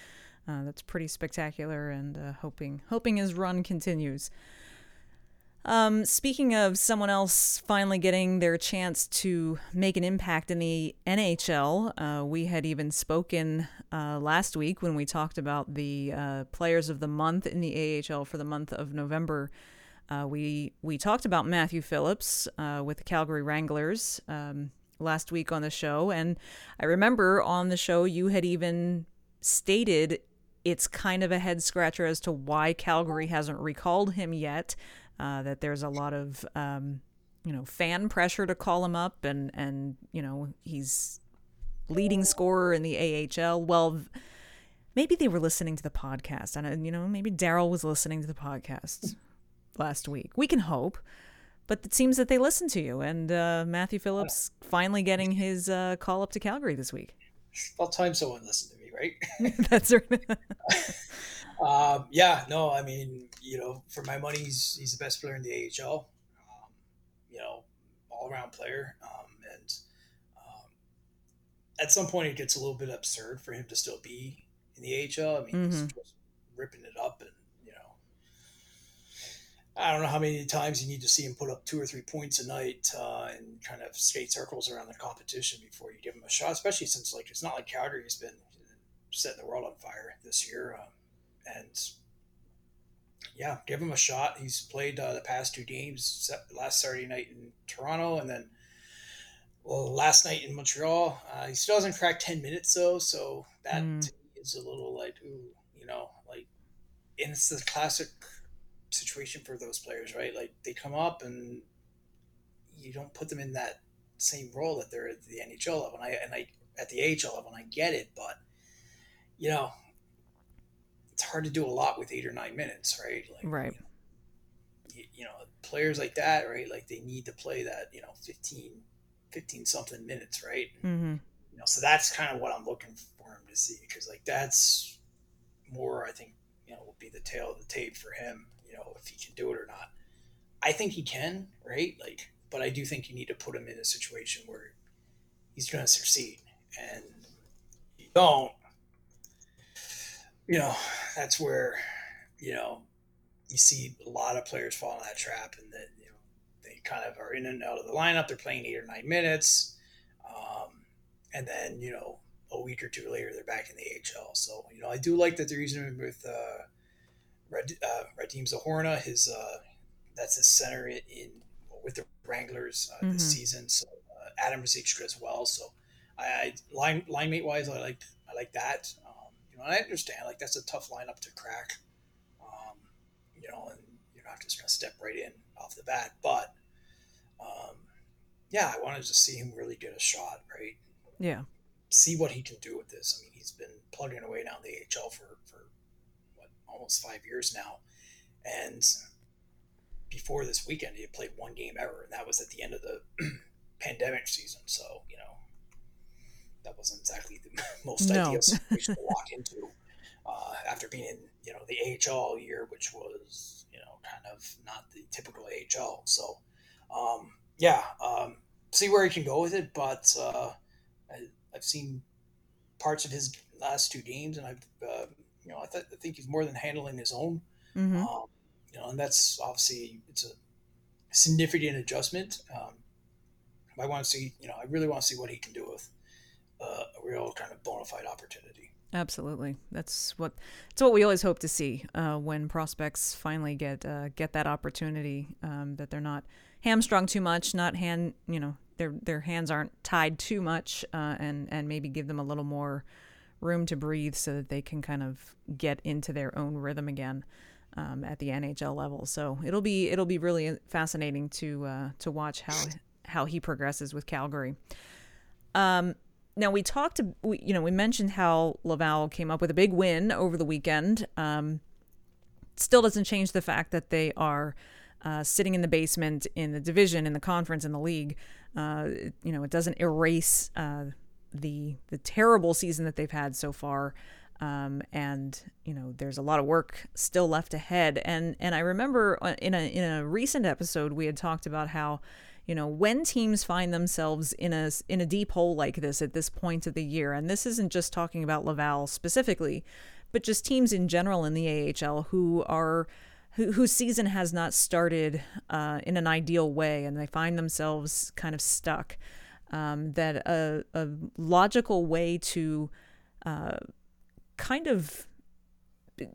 Uh, 0.47 0.63
that's 0.63 0.81
pretty 0.81 1.07
spectacular, 1.07 1.89
and 1.89 2.17
uh, 2.17 2.33
hoping 2.41 2.81
hoping 2.89 3.17
his 3.17 3.33
run 3.33 3.63
continues. 3.63 4.31
Um, 5.65 6.03
speaking 6.03 6.53
of 6.53 6.77
someone 6.77 7.09
else 7.09 7.59
finally 7.65 7.97
getting 7.97 8.39
their 8.39 8.57
chance 8.57 9.07
to 9.07 9.59
make 9.73 9.95
an 9.95 10.03
impact 10.03 10.51
in 10.51 10.59
the 10.59 10.93
NHL, 11.07 11.93
uh, 11.97 12.25
we 12.25 12.47
had 12.47 12.65
even 12.65 12.91
spoken 12.91 13.69
uh, 13.91 14.19
last 14.19 14.57
week 14.57 14.81
when 14.81 14.93
we 14.95 15.05
talked 15.05 15.37
about 15.37 15.73
the 15.73 16.13
uh, 16.15 16.43
players 16.51 16.89
of 16.89 16.99
the 16.99 17.07
month 17.07 17.47
in 17.47 17.61
the 17.61 18.03
AHL 18.09 18.25
for 18.25 18.37
the 18.37 18.43
month 18.43 18.73
of 18.73 18.93
November. 18.93 19.51
Uh, 20.09 20.25
we 20.27 20.73
we 20.81 20.97
talked 20.97 21.23
about 21.23 21.47
Matthew 21.47 21.81
Phillips 21.81 22.45
uh, 22.57 22.81
with 22.83 22.97
the 22.97 23.03
Calgary 23.05 23.41
Wranglers 23.41 24.19
um, 24.27 24.71
last 24.99 25.31
week 25.31 25.53
on 25.53 25.61
the 25.61 25.69
show, 25.69 26.11
and 26.11 26.37
I 26.77 26.85
remember 26.85 27.41
on 27.41 27.69
the 27.69 27.77
show 27.77 28.03
you 28.03 28.27
had 28.27 28.43
even 28.43 29.05
stated 29.39 30.19
it's 30.65 30.87
kind 30.87 31.23
of 31.23 31.31
a 31.31 31.39
head 31.39 31.61
scratcher 31.61 32.05
as 32.05 32.19
to 32.21 32.31
why 32.31 32.73
Calgary 32.73 33.27
hasn't 33.27 33.59
recalled 33.59 34.13
him 34.13 34.33
yet 34.33 34.75
uh, 35.19 35.43
that 35.43 35.61
there's 35.61 35.83
a 35.83 35.89
lot 35.89 36.13
of 36.13 36.45
um, 36.55 37.01
you 37.43 37.53
know 37.53 37.65
fan 37.65 38.09
pressure 38.09 38.45
to 38.45 38.55
call 38.55 38.83
him 38.85 38.95
up, 38.95 39.23
and 39.23 39.51
and 39.53 39.95
you 40.11 40.21
know 40.21 40.49
he's 40.63 41.19
leading 41.89 42.23
scorer 42.23 42.73
in 42.73 42.81
the 42.83 43.29
AHL. 43.37 43.61
Well, 43.61 44.01
maybe 44.95 45.15
they 45.15 45.27
were 45.27 45.39
listening 45.39 45.75
to 45.75 45.83
the 45.83 45.89
podcast, 45.89 46.55
and 46.55 46.85
you 46.85 46.91
know 46.91 47.07
maybe 47.07 47.31
Darryl 47.31 47.69
was 47.69 47.83
listening 47.83 48.21
to 48.21 48.27
the 48.27 48.33
podcast 48.33 49.15
last 49.77 50.07
week. 50.07 50.31
We 50.35 50.47
can 50.47 50.59
hope. 50.59 50.97
But 51.65 51.79
it 51.85 51.93
seems 51.93 52.17
that 52.17 52.27
they 52.27 52.37
listened 52.37 52.71
to 52.71 52.81
you, 52.81 52.99
and 52.99 53.31
uh, 53.31 53.63
Matthew 53.65 53.97
Phillips 53.97 54.51
finally 54.61 55.01
getting 55.01 55.31
his 55.31 55.69
uh, 55.69 55.95
call 55.97 56.21
up 56.21 56.33
to 56.33 56.39
Calgary 56.39 56.75
this 56.75 56.91
week. 56.91 57.15
About 57.79 57.93
time 57.93 58.13
someone 58.13 58.45
listened 58.45 58.77
to 58.77 58.85
me, 58.85 58.91
right? 59.39 59.53
That's 59.69 59.93
right. 59.93 60.25
Um, 61.63 62.05
yeah, 62.11 62.45
no, 62.49 62.71
I 62.71 62.81
mean, 62.83 63.27
you 63.41 63.57
know, 63.57 63.83
for 63.89 64.03
my 64.03 64.17
money, 64.17 64.39
he's, 64.39 64.77
he's 64.79 64.97
the 64.97 65.03
best 65.03 65.21
player 65.21 65.35
in 65.35 65.43
the 65.43 65.71
AHL. 65.81 66.07
Um, 66.49 66.69
you 67.31 67.39
know, 67.39 67.63
all 68.09 68.29
around 68.31 68.51
player. 68.51 68.95
Um, 69.01 69.25
and 69.51 69.73
um, 70.37 70.65
at 71.79 71.91
some 71.91 72.07
point, 72.07 72.27
it 72.27 72.35
gets 72.35 72.55
a 72.55 72.59
little 72.59 72.75
bit 72.75 72.89
absurd 72.89 73.41
for 73.41 73.53
him 73.53 73.65
to 73.69 73.75
still 73.75 73.99
be 74.01 74.45
in 74.77 74.83
the 74.83 74.93
AHL. 74.93 75.37
I 75.37 75.39
mean, 75.45 75.55
mm-hmm. 75.55 75.65
he's 75.65 75.93
just 75.93 76.13
ripping 76.55 76.81
it 76.81 76.99
up, 77.01 77.21
and 77.21 77.29
you 77.65 77.71
know, 77.71 77.77
I 79.75 79.91
don't 79.91 80.01
know 80.01 80.07
how 80.07 80.19
many 80.19 80.45
times 80.45 80.83
you 80.83 80.89
need 80.89 81.01
to 81.01 81.09
see 81.09 81.23
him 81.23 81.35
put 81.35 81.49
up 81.49 81.65
two 81.65 81.79
or 81.79 81.85
three 81.85 82.01
points 82.01 82.39
a 82.39 82.47
night 82.47 82.89
uh, 82.97 83.29
and 83.35 83.61
kind 83.63 83.81
of 83.81 83.95
skate 83.95 84.31
circles 84.31 84.71
around 84.71 84.87
the 84.87 84.93
competition 84.95 85.59
before 85.63 85.91
you 85.91 85.97
give 86.01 86.15
him 86.15 86.23
a 86.25 86.29
shot. 86.29 86.51
Especially 86.51 86.87
since 86.87 87.13
like 87.13 87.29
it's 87.29 87.43
not 87.43 87.55
like 87.55 87.67
Calgary's 87.67 88.15
been 88.15 88.35
setting 89.11 89.39
the 89.39 89.45
world 89.45 89.65
on 89.65 89.75
fire 89.75 90.15
this 90.23 90.49
year. 90.49 90.75
Um, 90.79 90.87
and 91.45 91.89
yeah, 93.35 93.57
give 93.65 93.81
him 93.81 93.91
a 93.91 93.97
shot. 93.97 94.37
He's 94.37 94.61
played 94.61 94.99
uh, 94.99 95.13
the 95.13 95.21
past 95.21 95.55
two 95.55 95.63
games, 95.63 96.31
last 96.55 96.81
Saturday 96.81 97.07
night 97.07 97.27
in 97.31 97.51
Toronto, 97.67 98.19
and 98.19 98.29
then 98.29 98.49
well, 99.63 99.93
last 99.93 100.25
night 100.25 100.43
in 100.43 100.55
Montreal. 100.55 101.21
Uh, 101.33 101.47
he 101.47 101.55
still 101.55 101.75
hasn't 101.75 101.97
cracked 101.97 102.21
ten 102.21 102.41
minutes 102.41 102.73
though, 102.73 102.99
so 102.99 103.45
that 103.63 103.81
mm. 103.81 104.11
is 104.35 104.55
a 104.55 104.59
little 104.59 104.95
like, 104.95 105.15
ooh, 105.25 105.49
you 105.79 105.85
know, 105.85 106.09
like, 106.27 106.47
and 107.21 107.31
it's 107.31 107.49
the 107.49 107.63
classic 107.65 108.07
situation 108.89 109.41
for 109.43 109.57
those 109.57 109.79
players, 109.79 110.15
right? 110.15 110.35
Like 110.35 110.53
they 110.63 110.73
come 110.73 110.93
up 110.93 111.23
and 111.23 111.61
you 112.77 112.93
don't 112.93 113.13
put 113.13 113.29
them 113.29 113.39
in 113.39 113.53
that 113.53 113.79
same 114.17 114.51
role 114.53 114.77
that 114.79 114.91
they're 114.91 115.09
at 115.09 115.23
the 115.23 115.37
NHL 115.37 115.83
level, 115.83 115.99
and 116.01 116.03
I 116.03 116.17
and 116.23 116.33
I 116.33 116.47
at 116.79 116.89
the 116.89 117.01
AHL 117.01 117.35
level, 117.35 117.51
and 117.53 117.63
I 117.63 117.67
get 117.69 117.93
it, 117.93 118.09
but 118.15 118.39
you 119.37 119.49
know, 119.49 119.71
it's 121.13 121.23
hard 121.23 121.43
to 121.43 121.51
do 121.51 121.63
a 121.63 121.67
lot 121.67 121.99
with 121.99 122.11
eight 122.11 122.25
or 122.25 122.31
nine 122.31 122.55
minutes, 122.55 122.99
right? 123.03 123.23
Like, 123.31 123.43
right. 123.43 123.73
You, 124.95 125.05
you, 125.13 125.25
know, 125.25 125.31
players 125.61 125.99
like 125.99 126.15
that, 126.15 126.49
right? 126.49 126.69
Like 126.69 126.87
they 126.87 127.01
need 127.01 127.25
to 127.25 127.31
play 127.31 127.63
that, 127.63 127.89
you 127.93 128.01
know, 128.01 128.09
15, 128.23 128.71
15 129.31 129.65
something 129.65 130.05
minutes, 130.05 130.43
right? 130.43 130.69
Mm-hmm. 130.83 131.15
You 131.51 131.57
know, 131.57 131.65
so 131.65 131.81
that's 131.81 132.15
kind 132.15 132.35
of 132.35 132.41
what 132.41 132.51
I'm 132.51 132.65
looking 132.65 132.95
for 133.17 133.27
him 133.27 133.41
to 133.47 133.55
see 133.55 133.75
because, 133.79 134.09
like, 134.09 134.25
that's 134.25 134.97
more, 135.71 136.05
I 136.05 136.11
think, 136.11 136.33
you 136.67 136.73
know, 136.73 136.81
will 136.83 136.95
be 136.97 137.09
the 137.09 137.19
tale 137.19 137.51
of 137.51 137.59
the 137.59 137.65
tape 137.65 137.95
for 137.95 138.11
him, 138.11 138.47
you 138.65 138.73
know, 138.73 138.97
if 138.99 139.07
he 139.07 139.23
can 139.23 139.35
do 139.35 139.51
it 139.51 139.59
or 139.59 139.67
not. 139.67 139.91
I 140.63 140.71
think 140.71 140.93
he 140.93 141.03
can, 141.03 141.47
right? 141.63 141.95
Like, 141.99 142.31
but 142.49 142.63
I 142.63 142.69
do 142.69 142.85
think 142.85 143.07
you 143.07 143.15
need 143.15 143.27
to 143.27 143.35
put 143.35 143.55
him 143.55 143.67
in 143.67 143.77
a 143.77 143.85
situation 143.85 144.43
where 144.47 144.73
he's 145.53 145.69
going 145.69 145.83
to 145.83 145.87
succeed. 145.87 146.39
And 146.81 147.03
you 147.99 148.07
don't, 148.15 148.51
you 150.53 150.59
know, 150.59 150.75
that's 151.15 151.39
where, 151.39 151.79
you 152.37 152.53
know, 152.53 152.83
you 153.49 153.57
see 153.57 153.95
a 154.05 154.09
lot 154.11 154.37
of 154.37 154.45
players 154.45 154.75
fall 154.75 154.99
in 154.99 154.99
that 154.99 155.17
trap 155.17 155.55
and 155.59 155.73
that, 155.73 155.87
you 155.99 156.05
know, 156.05 156.17
they 156.63 156.79
kind 156.83 157.03
of 157.05 157.17
are 157.17 157.33
in 157.33 157.47
and 157.47 157.63
out 157.63 157.79
of 157.79 157.87
the 157.87 157.91
lineup. 157.91 158.27
They're 158.27 158.37
playing 158.37 158.67
eight 158.67 158.75
or 158.75 158.85
nine 158.85 159.09
minutes. 159.09 159.75
Um, 160.29 160.69
and 161.33 161.47
then, 161.47 161.81
you 161.81 161.89
know, 161.89 162.19
a 162.51 162.61
week 162.61 162.83
or 162.83 162.87
two 162.87 163.09
later, 163.11 163.31
they're 163.33 163.43
back 163.43 163.71
in 163.71 163.77
the 163.77 163.81
AHL. 163.81 164.35
So, 164.35 164.67
you 164.71 164.79
know, 164.79 164.89
I 164.89 164.97
do 164.97 165.15
like 165.15 165.37
that 165.37 165.49
they're 165.49 165.59
using 165.59 165.85
him 165.85 165.97
with 165.97 166.23
uh, 166.23 166.65
Red, 167.49 167.75
uh, 167.83 168.03
Radim 168.21 168.47
Zohorna. 168.47 169.01
His, 169.01 169.27
uh, 169.35 169.57
that's 170.15 170.35
his 170.35 170.45
center 170.45 170.87
in, 170.87 170.99
in 171.09 171.31
with 171.83 171.95
the 171.95 172.05
Wranglers 172.27 172.91
uh, 172.93 173.05
mm-hmm. 173.05 173.13
this 173.13 173.33
season. 173.33 173.69
So, 173.69 173.87
uh, 173.87 174.29
Adam 174.37 174.61
Ruzicka 174.61 175.01
as 175.01 175.19
well. 175.19 175.47
So, 175.47 175.71
I, 176.19 176.23
I 176.23 176.53
line 176.71 177.05
line 177.07 177.31
mate 177.31 177.43
wise, 177.43 177.69
I 177.69 177.79
like 177.79 178.01
I 178.29 178.35
like 178.35 178.53
that. 178.53 178.93
You 178.95 179.03
know, 179.63 179.69
I 179.69 179.77
understand 179.77 180.19
like 180.25 180.39
that's 180.39 180.55
a 180.55 180.65
tough 180.65 180.89
lineup 180.89 181.19
to 181.21 181.31
crack. 181.35 181.73
Um, 182.41 182.77
you 183.35 183.49
know, 183.49 183.69
and 183.71 183.79
you're 184.13 184.23
not 184.23 184.41
just 184.41 184.59
going 184.59 184.67
to 184.67 184.73
step 184.73 184.93
right 185.01 185.15
in 185.15 185.31
off 185.57 185.75
the 185.75 185.83
bat. 185.83 186.11
But 186.21 186.53
um, 187.39 187.75
yeah, 188.49 188.73
I 188.75 188.83
wanted 188.83 189.03
to 189.03 189.13
see 189.13 189.37
him 189.37 189.53
really 189.55 189.75
get 189.75 189.95
a 189.95 189.99
shot, 189.99 190.41
right? 190.53 190.75
Yeah. 191.19 191.43
See 191.89 192.15
what 192.17 192.31
he 192.31 192.41
can 192.41 192.57
do 192.61 192.77
with 192.77 192.89
this. 192.89 193.19
I 193.19 193.23
mean, 193.23 193.31
he's 193.33 193.51
been 193.51 193.79
plugging 193.91 194.23
away 194.23 194.43
now 194.45 194.57
in 194.63 194.71
the 194.71 194.99
AHL 194.99 195.09
for 195.09 195.37
for 195.45 195.67
what 196.35 196.49
almost 196.67 197.03
five 197.03 197.19
years 197.25 197.53
now, 197.55 197.77
and 198.45 198.83
before 200.09 200.45
this 200.45 200.67
weekend, 200.67 200.95
he 200.95 201.01
had 201.01 201.13
played 201.13 201.31
one 201.35 201.53
game 201.53 201.75
ever, 201.79 202.03
and 202.03 202.13
that 202.13 202.27
was 202.27 202.39
at 202.39 202.49
the 202.49 202.61
end 202.61 202.73
of 202.73 202.81
the 202.81 203.01
pandemic 203.79 204.27
season. 204.27 204.61
So 204.65 204.83
you 205.09 205.17
know, 205.17 205.37
that 206.63 206.77
wasn't 206.77 207.01
exactly 207.01 207.39
the 207.43 207.61
most 207.85 208.09
no. 208.09 208.29
ideal 208.29 208.41
situation 208.41 208.95
to 208.95 209.01
walk 209.01 209.31
into 209.31 209.69
uh, 210.25 210.53
after 210.69 210.87
being 210.87 211.05
in 211.05 211.17
you 211.43 211.53
know 211.53 211.59
the 211.67 211.77
AHL 212.09 212.39
year, 212.39 212.67
which 212.69 212.91
was 212.93 213.65
you 213.71 213.79
know 213.79 213.99
kind 214.03 214.23
of 214.35 214.55
not 214.65 214.85
the 214.93 215.03
typical 215.11 215.45
AHL. 215.45 216.01
So 216.05 216.37
um, 216.95 217.33
yeah, 217.57 217.81
um, 218.03 218.37
see 218.71 218.89
where 218.89 219.03
he 219.03 219.09
can 219.09 219.23
go 219.23 219.41
with 219.41 219.53
it. 219.53 219.71
But 219.73 220.15
uh, 220.19 220.51
I, 221.11 221.27
have 221.53 221.63
seen 221.63 222.01
parts 222.79 223.05
of 223.05 223.11
his 223.11 223.35
last 223.59 223.91
two 223.91 224.01
games, 224.01 224.37
and 224.37 224.47
I've 224.47 224.65
uh, 224.81 225.05
you 225.43 225.51
know 225.51 225.59
I, 225.61 225.65
th- 225.71 225.85
I, 225.91 225.95
think 225.97 226.15
he's 226.15 226.27
more 226.27 226.45
than 226.45 226.55
handling 226.55 226.97
his 226.97 227.11
own. 227.11 227.41
Mm-hmm. 227.75 227.97
Um, 227.97 228.25
you 228.71 228.79
know, 228.79 228.89
and 228.89 228.99
that's 228.99 229.39
obviously 229.41 230.01
it's 230.09 230.25
a 230.25 230.33
significant 231.11 231.77
adjustment. 231.77 232.41
Um, 232.53 232.73
I 233.79 233.87
want 233.87 234.03
to 234.03 234.09
see, 234.09 234.33
you 234.39 234.47
know, 234.47 234.53
I 234.59 234.65
really 234.69 234.87
want 234.87 235.01
to 235.01 235.07
see 235.07 235.19
what 235.19 235.29
he 235.29 235.37
can 235.37 235.53
do 235.53 235.67
with 235.67 235.89
a 236.63 237.05
real 237.05 237.31
kind 237.33 237.51
of 237.51 237.61
bona 237.63 237.85
fide 237.85 238.05
opportunity. 238.05 238.71
Absolutely, 238.93 239.55
that's 239.71 240.17
what 240.19 240.33
it's 240.71 240.81
what 240.81 240.93
we 240.93 241.03
always 241.03 241.21
hope 241.23 241.39
to 241.39 241.47
see 241.47 241.83
uh, 241.95 242.15
when 242.17 242.47
prospects 242.47 243.15
finally 243.15 243.55
get 243.55 243.85
uh, 243.85 244.09
get 244.09 244.33
that 244.33 244.47
opportunity. 244.47 245.35
Um, 245.41 245.75
that 245.77 245.89
they're 245.89 245.99
not 246.01 246.23
hamstrung 246.61 247.07
too 247.07 247.21
much, 247.21 247.55
not 247.55 247.75
hand 247.75 248.13
you 248.27 248.39
know 248.39 248.55
their 248.77 248.93
their 249.01 249.21
hands 249.21 249.49
aren't 249.49 249.71
tied 249.83 250.19
too 250.19 250.41
much, 250.41 250.85
uh, 250.93 251.15
and 251.19 251.47
and 251.51 251.67
maybe 251.67 251.89
give 251.89 252.07
them 252.07 252.19
a 252.19 252.23
little 252.23 252.43
more 252.43 252.83
room 253.41 253.65
to 253.65 253.75
breathe 253.75 254.15
so 254.15 254.35
that 254.35 254.49
they 254.49 254.61
can 254.61 254.81
kind 254.81 255.03
of 255.03 255.35
get 255.57 255.81
into 255.83 256.13
their 256.13 256.37
own 256.37 256.55
rhythm 256.55 256.87
again. 256.87 257.25
um, 257.77 258.03
at 258.03 258.19
the 258.19 258.29
NHL 258.29 258.75
level. 258.75 259.05
So 259.05 259.39
it'll 259.45 259.61
be 259.61 259.89
it'll 259.89 260.05
be 260.05 260.17
really 260.17 260.57
fascinating 260.67 261.29
to 261.29 261.65
uh, 261.65 261.89
to 261.99 262.11
watch 262.11 262.41
how 262.41 262.63
how 263.05 263.25
he 263.25 263.39
progresses 263.39 263.93
with 263.93 264.05
Calgary. 264.05 264.55
Um, 265.55 265.95
now 266.35 266.49
we 266.51 266.63
talked, 266.63 266.99
we, 267.21 267.39
you 267.43 267.53
know, 267.53 267.61
we 267.61 267.71
mentioned 267.71 268.11
how 268.11 268.59
Laval 268.63 269.07
came 269.09 269.29
up 269.29 269.41
with 269.41 269.51
a 269.51 269.53
big 269.53 269.71
win 269.71 270.11
over 270.11 270.37
the 270.37 270.45
weekend. 270.45 271.05
Um, 271.15 271.59
still 272.55 272.81
doesn't 272.81 273.03
change 273.03 273.31
the 273.31 273.41
fact 273.41 273.71
that 273.71 273.89
they 273.89 274.13
are 274.17 274.55
uh, 275.03 275.23
sitting 275.23 275.53
in 275.53 275.61
the 275.61 275.67
basement 275.67 276.27
in 276.35 276.51
the 276.51 276.59
division, 276.59 277.05
in 277.05 277.13
the 277.13 277.19
conference, 277.19 277.65
in 277.65 277.71
the 277.71 277.79
league. 277.79 278.15
Uh, 278.55 278.87
you 279.23 279.31
know, 279.31 279.43
it 279.43 279.49
doesn't 279.49 279.79
erase 279.79 280.49
uh, 280.55 280.85
the 281.33 281.75
the 281.87 281.97
terrible 281.97 282.53
season 282.53 282.85
that 282.85 282.95
they've 282.95 283.11
had 283.11 283.35
so 283.35 283.51
far. 283.51 283.93
Um, 284.39 284.81
and 284.91 285.39
you 285.63 285.73
know, 285.73 285.93
there's 285.97 286.17
a 286.17 286.21
lot 286.21 286.39
of 286.39 286.45
work 286.45 286.87
still 286.95 287.27
left 287.27 287.53
ahead. 287.53 288.01
And 288.05 288.35
and 288.39 288.55
I 288.55 288.59
remember 288.59 289.17
uh, 289.21 289.35
in 289.41 289.53
a 289.53 289.67
in 289.67 289.83
a 289.83 290.05
recent 290.05 290.45
episode 290.45 290.93
we 290.93 291.05
had 291.05 291.17
talked 291.17 291.45
about 291.45 291.69
how 291.69 292.01
you 292.45 292.55
know 292.55 292.67
when 292.67 293.03
teams 293.03 293.43
find 293.43 293.73
themselves 293.73 294.33
in 294.33 294.53
a 294.53 294.69
in 294.89 295.01
a 295.01 295.05
deep 295.05 295.31
hole 295.31 295.55
like 295.55 295.77
this 295.77 296.01
at 296.01 296.13
this 296.13 296.29
point 296.29 296.67
of 296.67 296.73
the 296.73 296.83
year 296.83 297.13
and 297.13 297.29
this 297.29 297.45
isn't 297.45 297.71
just 297.71 297.93
talking 297.93 298.23
about 298.23 298.45
Laval 298.45 298.87
specifically 298.87 299.63
but 300.11 300.23
just 300.23 300.45
teams 300.45 300.71
in 300.73 300.87
general 300.87 301.25
in 301.25 301.33
the 301.33 301.75
AHL 301.81 302.03
who 302.03 302.43
are 302.47 302.87
who, 303.31 303.53
whose 303.53 303.71
season 303.71 304.05
has 304.07 304.31
not 304.31 304.53
started 304.53 305.21
uh, 305.49 305.79
in 305.87 305.97
an 305.97 306.05
ideal 306.05 306.51
way 306.51 306.85
and 306.85 306.97
they 306.97 307.07
find 307.07 307.37
themselves 307.37 308.11
kind 308.15 308.35
of 308.35 308.41
stuck 308.41 308.97
um, 309.51 309.93
that 309.93 310.17
a, 310.27 310.63
a 310.73 310.87
logical 311.17 311.85
way 311.85 312.17
to 312.17 312.69
uh, 313.25 313.57
kind 314.37 314.67
of 314.67 315.07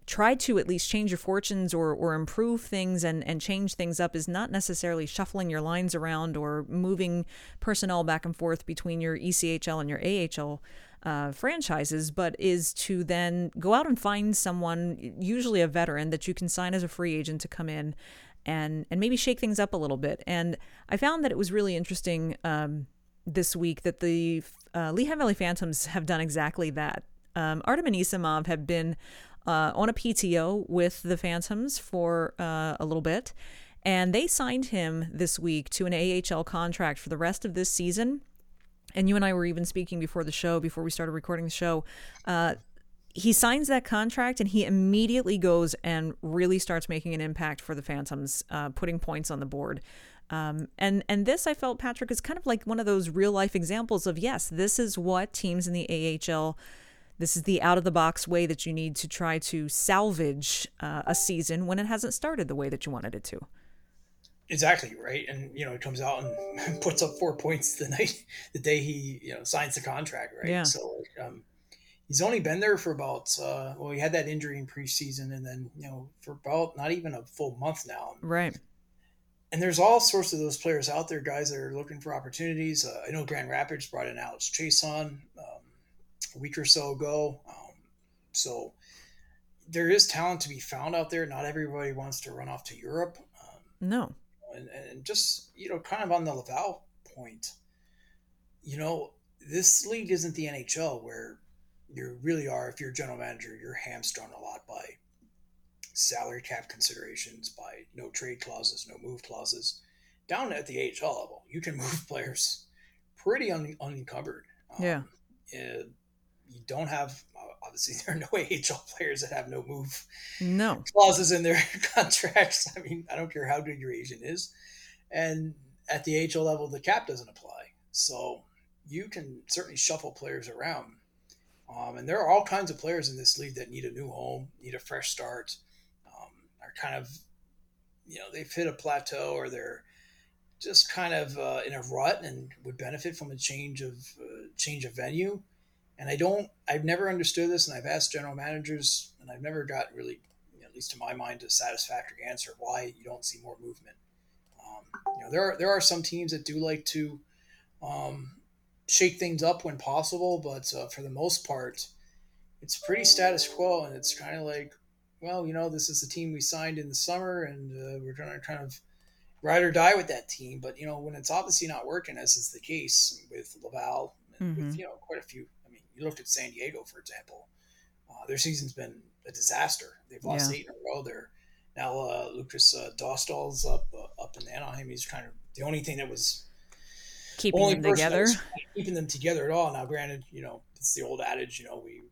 try 0.07 0.35
to 0.35 0.59
at 0.59 0.69
least 0.69 0.89
change 0.89 1.11
your 1.11 1.19
fortunes 1.19 1.75
or, 1.75 1.93
or 1.93 2.15
improve 2.15 2.61
things 2.61 3.05
and, 3.05 3.27
and 3.27 3.41
change 3.41 3.75
things 3.75 4.01
up 4.01 4.15
is 4.15 4.29
not 4.29 4.51
necessarily 4.51 5.07
shuffling 5.07 5.51
your 5.51 5.61
lines 5.61 5.95
around 5.95 6.37
or 6.37 6.65
moving 6.69 7.27
personnel 7.61 8.05
back 8.05 8.25
and 8.25 8.37
forth 8.37 8.67
between 8.67 9.01
your 9.01 9.19
ECHL 9.19 9.81
and 9.81 9.89
your 9.89 10.01
AHL 10.05 10.63
uh, 11.03 11.33
franchises, 11.33 12.11
but 12.11 12.35
is 12.39 12.75
to 12.75 13.05
then 13.05 13.51
go 13.59 13.75
out 13.75 13.87
and 13.87 13.99
find 13.99 14.37
someone, 14.37 15.15
usually 15.21 15.61
a 15.61 15.69
veteran, 15.69 16.11
that 16.11 16.27
you 16.27 16.35
can 16.35 16.49
sign 16.49 16.75
as 16.75 16.83
a 16.83 16.89
free 16.89 17.15
agent 17.15 17.41
to 17.41 17.49
come 17.49 17.69
in 17.69 17.95
and 18.47 18.87
and 18.91 18.99
maybe 18.99 19.17
shake 19.17 19.39
things 19.39 19.59
up 19.59 19.73
a 19.73 19.77
little 19.77 19.97
bit. 19.97 20.23
And 20.27 20.57
I 20.89 20.97
found 20.97 21.25
that 21.25 21.31
it 21.31 21.39
was 21.39 21.53
really 21.53 21.77
interesting 21.77 22.37
um, 22.45 22.87
this 23.27 23.55
week 23.55 23.83
that 23.83 24.01
the 24.01 24.43
uh, 24.75 24.93
Lehigh 24.93 25.15
Valley 25.15 25.35
Phantoms 25.35 25.87
have 25.95 26.07
done 26.07 26.21
exactly 26.21 26.71
that. 26.71 27.05
Um, 27.37 27.63
Artem 27.67 27.87
Anisimov 27.87 28.47
have 28.47 28.67
been 28.67 28.97
uh, 29.49 29.73
on 29.75 29.89
a 29.89 29.95
PTO 29.95 30.69
with 30.69 31.03
the 31.03 31.17
Phantoms 31.17 31.79
for 31.79 32.35
uh, 32.39 32.77
a 32.79 32.85
little 32.85 33.01
bit, 33.01 33.33
and 33.83 34.15
they 34.15 34.27
signed 34.27 34.67
him 34.67 35.07
this 35.11 35.39
week 35.39 35.71
to 35.71 35.87
an 35.87 35.95
AHL 35.95 36.45
contract 36.45 36.99
for 36.99 37.09
the 37.09 37.17
rest 37.17 37.47
of 37.47 37.55
this 37.55 37.71
season. 37.71 38.21
And 38.95 39.09
you 39.09 39.17
and 39.17 39.25
I 39.25 39.33
were 39.33 39.47
even 39.47 39.65
speaking 39.65 40.01
before 40.01 40.23
the 40.23 40.33
show, 40.33 40.61
before 40.61 40.85
we 40.85 40.91
started 40.91 41.13
recording 41.13 41.47
the 41.47 41.51
show. 41.51 41.85
Uh, 42.27 42.57
he 43.15 43.33
signs 43.33 43.69
that 43.69 43.85
contract 43.85 44.39
and 44.39 44.49
he 44.49 44.65
immediately 44.67 45.39
goes 45.39 45.75
and 45.83 46.15
really 46.21 46.59
starts 46.59 46.89
making 46.89 47.15
an 47.15 47.21
impact 47.21 47.61
for 47.61 47.75
the 47.75 47.83
Phantoms, 47.83 48.45
uh, 48.51 48.69
putting 48.71 48.99
points 48.99 49.31
on 49.31 49.41
the 49.41 49.47
board. 49.47 49.81
Um, 50.31 50.69
and 50.77 51.03
and 51.09 51.25
this 51.25 51.47
I 51.47 51.55
felt 51.55 51.79
Patrick 51.79 52.11
is 52.11 52.21
kind 52.21 52.39
of 52.39 52.47
like 52.47 52.65
one 52.65 52.79
of 52.79 52.85
those 52.85 53.09
real 53.09 53.33
life 53.33 53.57
examples 53.57 54.07
of 54.07 54.19
yes, 54.19 54.49
this 54.49 54.79
is 54.79 54.99
what 54.99 55.33
teams 55.33 55.67
in 55.67 55.73
the 55.73 56.21
AHL 56.31 56.59
this 57.19 57.37
is 57.37 57.43
the 57.43 57.61
out 57.63 57.79
of 57.79 57.85
the 57.85 57.91
box 57.91 58.27
way 58.29 58.47
that 58.47 58.65
you 58.65 58.73
need 58.73 58.97
to 58.97 59.09
try 59.09 59.39
to 59.39 59.69
salvage 59.69 60.69
uh, 60.81 61.03
a 61.07 61.15
season 61.15 61.67
when 61.67 61.79
it 61.79 61.87
hasn't 61.87 62.15
started 62.15 62.49
the 62.49 62.55
way 62.55 62.69
that 62.69 62.87
you 62.87 62.93
wanted 62.93 63.15
it 63.15 63.25
to. 63.25 63.41
Exactly 64.51 64.95
right, 65.03 65.27
and 65.29 65.51
you 65.55 65.67
know 65.67 65.73
he 65.73 65.79
comes 65.79 66.01
out 66.01 66.23
and 66.23 66.81
puts 66.81 67.03
up 67.03 67.11
four 67.19 67.37
points 67.37 67.75
the 67.75 67.89
night, 67.89 68.25
the 68.55 68.59
day 68.59 68.79
he 68.79 69.21
you 69.23 69.35
know 69.35 69.45
signs 69.45 69.75
the 69.75 69.81
contract, 69.81 70.35
right? 70.41 70.51
Yeah. 70.51 70.63
So 70.63 71.03
um, 71.23 71.43
he's 72.07 72.23
only 72.23 72.41
been 72.41 72.59
there 72.59 72.79
for 72.79 72.93
about 72.93 73.29
uh, 73.43 73.75
well, 73.77 73.91
he 73.91 74.01
had 74.01 74.13
that 74.13 74.27
injury 74.27 74.59
in 74.59 74.67
preseason, 74.67 75.35
and 75.35 75.45
then 75.45 75.71
you 75.77 75.87
know 75.89 76.09
for 76.21 76.33
about 76.33 76.77
not 76.77 76.93
even 76.93 77.15
a 77.15 77.23
full 77.25 77.57
month 77.61 77.87
now, 77.87 78.15
right? 78.23 78.59
And 79.53 79.63
there's 79.63 79.79
all 79.79 80.01
sorts 80.01 80.33
of 80.33 80.39
those 80.39 80.57
players 80.57 80.89
out 80.89 81.09
there, 81.09 81.21
guys 81.21 81.51
that 81.51 81.59
are 81.59 81.75
looking 81.75 82.01
for 82.01 82.15
opportunities. 82.15 82.87
Uh, 82.87 83.03
I 83.07 83.11
know 83.11 83.25
Grand 83.25 83.49
Rapids 83.49 83.87
brought 83.87 84.07
in 84.07 84.19
Alex 84.19 84.51
Chiasson. 84.51 85.07
Um, 85.07 85.19
a 85.39 85.68
week 86.39 86.59
or 86.59 86.65
so 86.65 86.93
ago. 86.93 87.41
Um, 87.49 87.75
so 88.33 88.73
there 89.69 89.91
is 89.91 90.07
talent 90.07 90.41
to 90.43 90.49
be 90.49 90.61
found 90.61 90.95
out 90.95 91.11
there. 91.11 91.27
Not 91.27 91.45
everybody 91.45 91.93
wants 91.93 92.21
to 92.23 92.33
run 92.33 92.49
off 92.49 92.65
to 92.65 92.77
Europe. 92.77 93.19
Um, 93.43 93.89
no. 93.89 94.15
And, 94.55 94.69
and 94.69 95.05
just, 95.05 95.51
you 95.55 95.69
know, 95.69 95.79
kind 95.79 96.03
of 96.03 96.13
on 96.13 96.25
the 96.25 96.35
Laval 96.35 96.83
point, 97.15 97.53
you 98.63 98.79
know, 98.79 99.13
this 99.47 99.87
league 99.87 100.11
isn't 100.11 100.35
the 100.35 100.47
NHL 100.47 101.03
where 101.03 101.39
you 101.93 102.19
really 102.23 102.49
are, 102.49 102.69
if 102.69 102.81
you're 102.81 102.91
a 102.91 102.95
general 102.95 103.19
manager, 103.19 103.57
you're 103.61 103.75
hamstrung 103.75 104.31
a 104.37 104.41
lot 104.41 104.67
by 104.67 104.83
salary 105.93 106.43
cap 106.43 106.69
considerations, 106.69 107.49
by 107.51 107.85
no 107.95 108.09
trade 108.11 108.41
clauses, 108.41 108.87
no 108.89 108.97
move 109.07 109.23
clauses. 109.23 109.81
Down 110.29 110.53
at 110.53 110.67
the 110.67 110.79
AHL 110.79 111.21
level, 111.21 111.43
you 111.49 111.61
can 111.61 111.77
move 111.79 112.05
players 112.09 112.67
pretty 113.17 113.51
un- 113.51 113.77
unencumbered. 113.81 114.45
Um, 114.77 114.85
yeah 114.85 115.03
you 116.51 116.61
don't 116.67 116.89
have 116.89 117.23
obviously 117.63 117.95
there 118.07 118.17
are 118.17 118.19
no 118.19 118.29
AHL 118.33 118.85
players 118.97 119.21
that 119.21 119.33
have 119.33 119.49
no 119.49 119.65
move 119.67 120.07
no 120.41 120.83
clauses 120.93 121.33
in 121.33 121.43
their 121.43 121.63
contracts. 121.95 122.69
I 122.77 122.81
mean, 122.81 123.07
I 123.11 123.17
don't 123.17 123.33
care 123.33 123.47
how 123.47 123.61
good 123.61 123.79
your 123.79 123.93
agent 123.93 124.23
is, 124.23 124.53
and 125.11 125.55
at 125.89 126.05
the 126.05 126.31
AHL 126.35 126.45
level, 126.45 126.69
the 126.69 126.81
cap 126.81 127.07
doesn't 127.07 127.29
apply. 127.29 127.73
So 127.93 128.43
you 128.89 129.09
can 129.09 129.43
certainly 129.47 129.77
shuffle 129.77 130.13
players 130.13 130.49
around. 130.49 130.95
Um, 131.69 131.99
and 131.99 132.09
there 132.09 132.21
are 132.21 132.29
all 132.29 132.45
kinds 132.45 132.71
of 132.71 132.79
players 132.79 133.11
in 133.11 133.17
this 133.17 133.39
league 133.39 133.57
that 133.57 133.71
need 133.71 133.85
a 133.85 133.91
new 133.91 134.09
home, 134.09 134.49
need 134.63 134.75
a 134.75 134.79
fresh 134.79 135.11
start, 135.11 135.57
um, 136.07 136.31
are 136.63 136.73
kind 136.81 136.95
of, 136.95 137.09
you 138.07 138.19
know, 138.19 138.27
they've 138.33 138.51
hit 138.51 138.67
a 138.67 138.73
plateau 138.73 139.33
or 139.35 139.51
they're 139.51 139.85
just 140.61 140.91
kind 140.91 141.13
of 141.13 141.37
uh, 141.39 141.61
in 141.67 141.75
a 141.75 141.83
rut 141.83 142.25
and 142.25 142.51
would 142.65 142.79
benefit 142.79 143.17
from 143.17 143.31
a 143.31 143.37
change 143.37 143.83
of 143.83 143.95
uh, 144.21 144.47
change 144.57 144.85
of 144.85 144.97
venue. 144.97 145.41
And 145.99 146.09
I 146.09 146.17
don't, 146.17 146.49
I've 146.69 146.85
never 146.85 147.11
understood 147.11 147.51
this, 147.51 147.69
and 147.69 147.77
I've 147.77 147.87
asked 147.87 148.13
general 148.13 148.35
managers, 148.35 149.11
and 149.21 149.31
I've 149.31 149.43
never 149.43 149.65
got 149.65 149.87
really, 149.95 150.21
you 150.55 150.61
know, 150.61 150.67
at 150.67 150.75
least 150.75 150.93
to 150.93 150.99
my 150.99 151.13
mind, 151.13 151.43
a 151.43 151.51
satisfactory 151.51 152.19
answer 152.25 152.53
why 152.59 152.93
you 152.97 153.05
don't 153.05 153.25
see 153.25 153.41
more 153.43 153.57
movement. 153.61 153.97
Um, 154.65 154.85
you 155.17 155.25
know, 155.25 155.31
there 155.31 155.43
are 155.43 155.57
there 155.59 155.71
are 155.71 155.81
some 155.81 156.03
teams 156.03 156.31
that 156.31 156.45
do 156.45 156.59
like 156.59 156.85
to 156.87 157.19
um, 157.83 158.31
shake 158.89 159.19
things 159.19 159.43
up 159.43 159.65
when 159.65 159.77
possible, 159.77 160.39
but 160.39 160.73
uh, 160.75 160.87
for 160.87 161.03
the 161.03 161.11
most 161.11 161.47
part, 161.47 161.87
it's 162.63 162.79
pretty 162.79 163.05
status 163.05 163.49
quo, 163.49 163.85
and 163.85 163.97
it's 163.97 164.19
kind 164.19 164.37
of 164.37 164.45
like, 164.45 164.75
well, 165.21 165.47
you 165.47 165.53
know, 165.53 165.69
this 165.69 165.89
is 165.89 166.01
the 166.01 166.07
team 166.07 166.33
we 166.33 166.41
signed 166.41 166.79
in 166.79 166.89
the 166.89 166.95
summer, 166.95 167.43
and 167.43 167.73
uh, 167.73 167.99
we're 168.05 168.15
trying 168.15 168.39
to 168.39 168.47
kind 168.47 168.63
of 168.63 168.79
ride 169.43 169.63
or 169.63 169.71
die 169.71 169.95
with 169.95 170.09
that 170.09 170.29
team. 170.29 170.61
But 170.61 170.79
you 170.79 170.87
know, 170.87 170.99
when 170.99 171.15
it's 171.15 171.31
obviously 171.31 171.69
not 171.69 171.87
working, 171.87 172.19
as 172.19 172.37
is 172.37 172.51
the 172.51 172.61
case 172.61 173.21
with 173.31 173.57
Laval, 173.63 174.15
and 174.39 174.57
mm-hmm. 174.57 174.67
with 174.67 174.77
you 174.77 174.85
know 174.85 174.95
quite 175.01 175.19
a 175.19 175.23
few 175.23 175.47
you 175.99 176.05
looked 176.05 176.21
at 176.21 176.29
San 176.29 176.51
Diego, 176.51 176.85
for 176.85 176.99
example. 176.99 177.49
Uh, 178.11 178.27
their 178.27 178.39
season's 178.39 178.73
been 178.73 178.95
a 179.27 179.33
disaster. 179.33 179.99
They've 180.11 180.25
lost 180.25 180.51
yeah. 180.51 180.59
eight 180.59 180.67
in 180.67 180.71
a 180.71 180.79
row. 180.87 181.03
They're 181.03 181.31
now 181.77 181.99
uh, 181.99 182.31
Lukas 182.35 182.75
uh, 182.75 182.91
Dostal's 182.97 183.65
up 183.65 183.87
uh, 183.95 184.23
up 184.23 184.37
in 184.41 184.49
Anaheim. 184.49 184.89
He's 184.89 185.07
kind 185.07 185.27
of 185.27 185.33
the 185.55 185.63
only 185.63 185.81
thing 185.81 185.99
that 185.99 186.09
was 186.09 186.47
keeping 187.37 187.69
them 187.69 187.83
together, 187.83 188.27
keeping 188.75 188.95
them 188.95 189.07
together 189.07 189.45
at 189.45 189.51
all. 189.51 189.73
Now, 189.73 189.85
granted, 189.85 190.25
you 190.31 190.43
know 190.43 190.63
it's 190.77 190.95
the 190.95 191.03
old 191.03 191.21
adage. 191.21 191.59
You 191.59 191.67
know, 191.67 191.83
we 191.85 192.03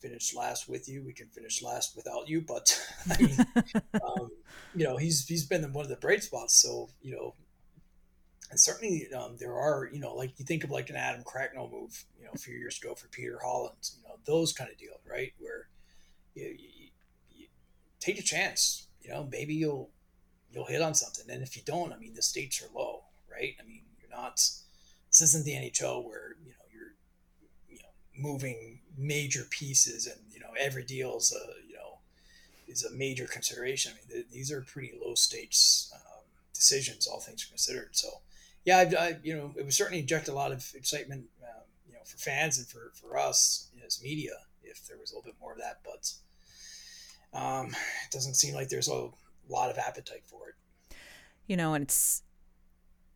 finished 0.00 0.34
last 0.34 0.68
with 0.68 0.88
you, 0.88 1.02
we 1.04 1.12
can 1.12 1.28
finish 1.28 1.62
last 1.62 1.96
without 1.96 2.28
you. 2.28 2.40
But 2.40 2.78
I 3.10 3.22
mean, 3.22 3.36
um, 3.94 4.30
you 4.74 4.84
know, 4.84 4.96
he's 4.96 5.26
he's 5.26 5.46
been 5.46 5.72
one 5.72 5.84
of 5.84 5.90
the 5.90 5.96
bright 5.96 6.22
spots. 6.22 6.54
So 6.60 6.88
you 7.02 7.12
know, 7.12 7.34
and 8.50 8.58
certainly 8.58 9.06
um, 9.16 9.36
there 9.38 9.54
are 9.54 9.88
you 9.92 10.00
know 10.00 10.14
like 10.14 10.38
you 10.38 10.44
think 10.44 10.64
of 10.64 10.70
like 10.70 10.90
an 10.90 10.96
Adam 10.96 11.22
Cracknell 11.24 11.70
move 11.70 12.04
you 12.18 12.24
know 12.24 12.32
a 12.34 12.38
few 12.38 12.54
years 12.54 12.78
ago 12.82 12.94
for 12.94 13.08
Peter 13.08 13.38
Holland 13.42 13.90
you 13.96 14.08
know 14.08 14.16
those 14.24 14.52
kind 14.52 14.70
of 14.70 14.78
deals 14.78 15.00
right? 15.08 15.32
Where 15.38 15.68
you, 16.34 16.44
you, 16.58 16.88
you, 17.36 17.46
take 18.00 18.18
a 18.18 18.22
chance 18.22 18.88
you 19.02 19.10
know 19.10 19.28
maybe 19.30 19.54
you'll 19.54 19.90
you'll 20.52 20.66
hit 20.66 20.82
on 20.82 20.94
something. 20.94 21.24
And 21.30 21.42
if 21.42 21.56
you 21.56 21.62
don't 21.64 21.92
I 21.92 21.96
mean 21.96 22.14
the 22.14 22.22
stakes 22.22 22.62
are 22.62 22.78
low 22.78 23.04
right? 23.30 23.54
I 23.60 23.66
mean 23.66 23.82
you're 24.00 24.10
not 24.10 24.34
this 24.36 25.20
isn't 25.22 25.44
the 25.44 25.52
NHL 25.52 26.04
where 26.04 26.34
you 26.44 26.50
know 26.50 26.66
you're 26.72 26.94
you 27.68 27.78
know 27.78 28.28
moving 28.30 28.80
major 28.98 29.46
pieces 29.50 30.06
and 30.06 30.20
you 30.32 30.40
know 30.40 30.50
every 30.58 30.82
deal 30.82 31.18
is 31.18 31.32
a 31.32 31.68
you 31.68 31.76
know 31.76 31.98
is 32.66 32.84
a 32.84 32.92
major 32.92 33.26
consideration. 33.26 33.92
I 33.94 34.14
mean 34.14 34.24
these 34.32 34.50
are 34.50 34.60
pretty 34.62 34.92
low 35.00 35.14
stakes 35.14 35.92
um, 35.94 36.24
decisions 36.52 37.06
all 37.06 37.20
things 37.20 37.44
considered. 37.44 37.90
So 37.92 38.08
yeah, 38.64 38.78
I, 38.78 39.02
I, 39.02 39.16
you 39.22 39.36
know, 39.36 39.52
it 39.56 39.64
would 39.64 39.74
certainly 39.74 40.00
inject 40.00 40.28
a 40.28 40.34
lot 40.34 40.52
of 40.52 40.70
excitement, 40.74 41.24
um, 41.42 41.62
you 41.86 41.92
know, 41.94 42.00
for 42.04 42.18
fans 42.18 42.58
and 42.58 42.66
for, 42.66 42.92
for 42.94 43.18
us 43.18 43.70
as 43.86 44.02
media 44.02 44.32
if 44.62 44.86
there 44.86 44.98
was 44.98 45.10
a 45.10 45.16
little 45.16 45.30
bit 45.30 45.36
more 45.40 45.52
of 45.52 45.58
that. 45.58 45.80
But 45.84 47.38
um, 47.38 47.68
it 47.68 48.10
doesn't 48.10 48.34
seem 48.34 48.54
like 48.54 48.68
there's 48.68 48.88
a 48.88 49.08
lot 49.48 49.70
of 49.70 49.78
appetite 49.78 50.22
for 50.26 50.48
it. 50.48 50.54
You 51.46 51.56
know, 51.56 51.74
and 51.74 51.84
it's 51.84 52.22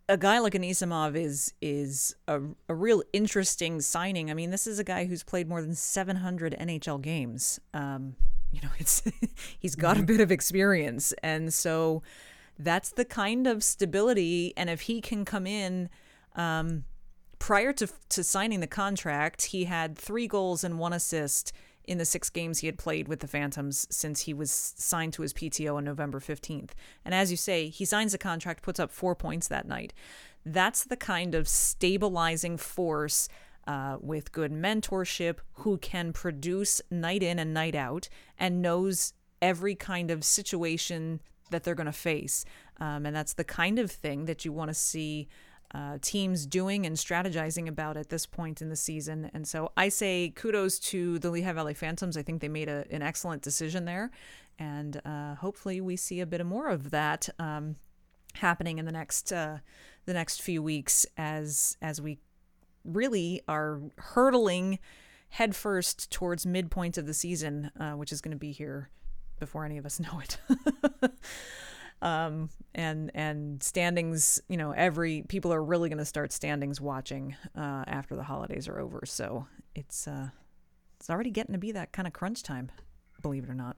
a 0.08 0.16
guy 0.16 0.38
like 0.38 0.54
Anisimov 0.54 1.16
is 1.16 1.52
is 1.62 2.16
a, 2.26 2.40
a 2.68 2.74
real 2.74 3.02
interesting 3.12 3.80
signing. 3.80 4.30
I 4.30 4.34
mean, 4.34 4.50
this 4.50 4.66
is 4.66 4.78
a 4.78 4.84
guy 4.84 5.04
who's 5.04 5.22
played 5.22 5.48
more 5.48 5.62
than 5.62 5.74
700 5.74 6.56
NHL 6.58 7.00
games. 7.00 7.60
Um, 7.72 8.16
you 8.50 8.60
know, 8.62 8.70
it's 8.78 9.02
he's 9.58 9.76
got 9.76 9.96
a 9.96 10.00
mm-hmm. 10.00 10.06
bit 10.06 10.20
of 10.20 10.32
experience, 10.32 11.12
and 11.22 11.52
so 11.52 12.02
that's 12.58 12.90
the 12.90 13.04
kind 13.04 13.46
of 13.46 13.62
stability. 13.64 14.52
And 14.56 14.70
if 14.70 14.82
he 14.82 15.00
can 15.00 15.24
come 15.24 15.46
in, 15.46 15.88
um, 16.36 16.84
prior 17.38 17.72
to 17.74 17.88
to 18.08 18.24
signing 18.24 18.60
the 18.60 18.66
contract, 18.66 19.46
he 19.46 19.64
had 19.64 19.98
three 19.98 20.26
goals 20.26 20.64
and 20.64 20.78
one 20.78 20.92
assist 20.92 21.52
in 21.86 21.98
the 21.98 22.04
six 22.04 22.30
games 22.30 22.60
he 22.60 22.66
had 22.66 22.78
played 22.78 23.08
with 23.08 23.20
the 23.20 23.28
Phantoms 23.28 23.86
since 23.90 24.22
he 24.22 24.32
was 24.32 24.50
signed 24.50 25.12
to 25.12 25.22
his 25.22 25.34
PTO 25.34 25.76
on 25.76 25.84
November 25.84 26.18
15th. 26.18 26.70
And 27.04 27.14
as 27.14 27.30
you 27.30 27.36
say, 27.36 27.68
he 27.68 27.84
signs 27.84 28.12
the 28.12 28.18
contract, 28.18 28.62
puts 28.62 28.80
up 28.80 28.90
four 28.90 29.14
points 29.14 29.48
that 29.48 29.68
night. 29.68 29.92
That's 30.46 30.84
the 30.84 30.96
kind 30.96 31.34
of 31.34 31.46
stabilizing 31.46 32.56
force 32.56 33.28
uh, 33.66 33.96
with 34.00 34.32
good 34.32 34.52
mentorship 34.52 35.38
who 35.54 35.78
can 35.78 36.12
produce 36.12 36.80
night 36.90 37.22
in 37.22 37.38
and 37.38 37.52
night 37.52 37.74
out 37.74 38.08
and 38.38 38.62
knows 38.62 39.12
every 39.40 39.74
kind 39.74 40.10
of 40.10 40.24
situation 40.24 41.20
that 41.50 41.64
they're 41.64 41.74
going 41.74 41.86
to 41.86 41.92
face. 41.92 42.44
Um, 42.80 43.06
and 43.06 43.14
that's 43.14 43.34
the 43.34 43.44
kind 43.44 43.78
of 43.78 43.90
thing 43.90 44.24
that 44.26 44.44
you 44.44 44.52
want 44.52 44.70
to 44.70 44.74
see 44.74 45.28
uh, 45.74 45.98
teams 46.00 46.46
doing 46.46 46.86
and 46.86 46.96
strategizing 46.96 47.68
about 47.68 47.96
at 47.96 48.08
this 48.08 48.26
point 48.26 48.62
in 48.62 48.68
the 48.68 48.76
season. 48.76 49.30
And 49.34 49.46
so 49.46 49.72
I 49.76 49.88
say 49.88 50.32
kudos 50.34 50.78
to 50.80 51.18
the 51.18 51.30
Lehigh 51.30 51.52
Valley 51.52 51.74
Phantoms. 51.74 52.16
I 52.16 52.22
think 52.22 52.40
they 52.40 52.48
made 52.48 52.68
a, 52.68 52.84
an 52.90 53.02
excellent 53.02 53.42
decision 53.42 53.84
there. 53.84 54.10
And 54.58 55.00
uh, 55.04 55.34
hopefully 55.34 55.80
we 55.80 55.96
see 55.96 56.20
a 56.20 56.26
bit 56.26 56.44
more 56.46 56.68
of 56.68 56.90
that 56.90 57.28
um, 57.40 57.76
happening 58.34 58.78
in 58.78 58.84
the 58.84 58.92
next 58.92 59.32
uh, 59.32 59.58
the 60.06 60.12
next 60.12 60.42
few 60.42 60.62
weeks 60.62 61.06
as 61.16 61.76
as 61.82 62.00
we 62.00 62.18
really 62.84 63.40
are 63.48 63.80
hurtling 63.98 64.78
headfirst 65.30 66.12
towards 66.12 66.46
midpoint 66.46 66.96
of 66.96 67.06
the 67.06 67.14
season, 67.14 67.72
uh, 67.80 67.92
which 67.92 68.12
is 68.12 68.20
going 68.20 68.30
to 68.30 68.38
be 68.38 68.52
here 68.52 68.90
before 69.38 69.64
any 69.64 69.78
of 69.78 69.86
us 69.86 70.00
know 70.00 70.20
it. 70.20 70.38
um, 72.02 72.50
and 72.74 73.10
and 73.14 73.62
standings, 73.62 74.40
you 74.48 74.56
know, 74.56 74.72
every 74.72 75.22
people 75.28 75.52
are 75.52 75.62
really 75.62 75.88
going 75.88 75.98
to 75.98 76.04
start 76.04 76.32
standings 76.32 76.80
watching 76.80 77.36
uh, 77.56 77.84
after 77.86 78.16
the 78.16 78.24
holidays 78.24 78.68
are 78.68 78.78
over. 78.78 79.02
So 79.04 79.46
it's 79.74 80.06
uh, 80.08 80.28
it's 80.98 81.10
already 81.10 81.30
getting 81.30 81.52
to 81.52 81.58
be 81.58 81.72
that 81.72 81.92
kind 81.92 82.06
of 82.06 82.12
crunch 82.12 82.42
time, 82.42 82.70
believe 83.22 83.44
it 83.44 83.50
or 83.50 83.54
not. 83.54 83.76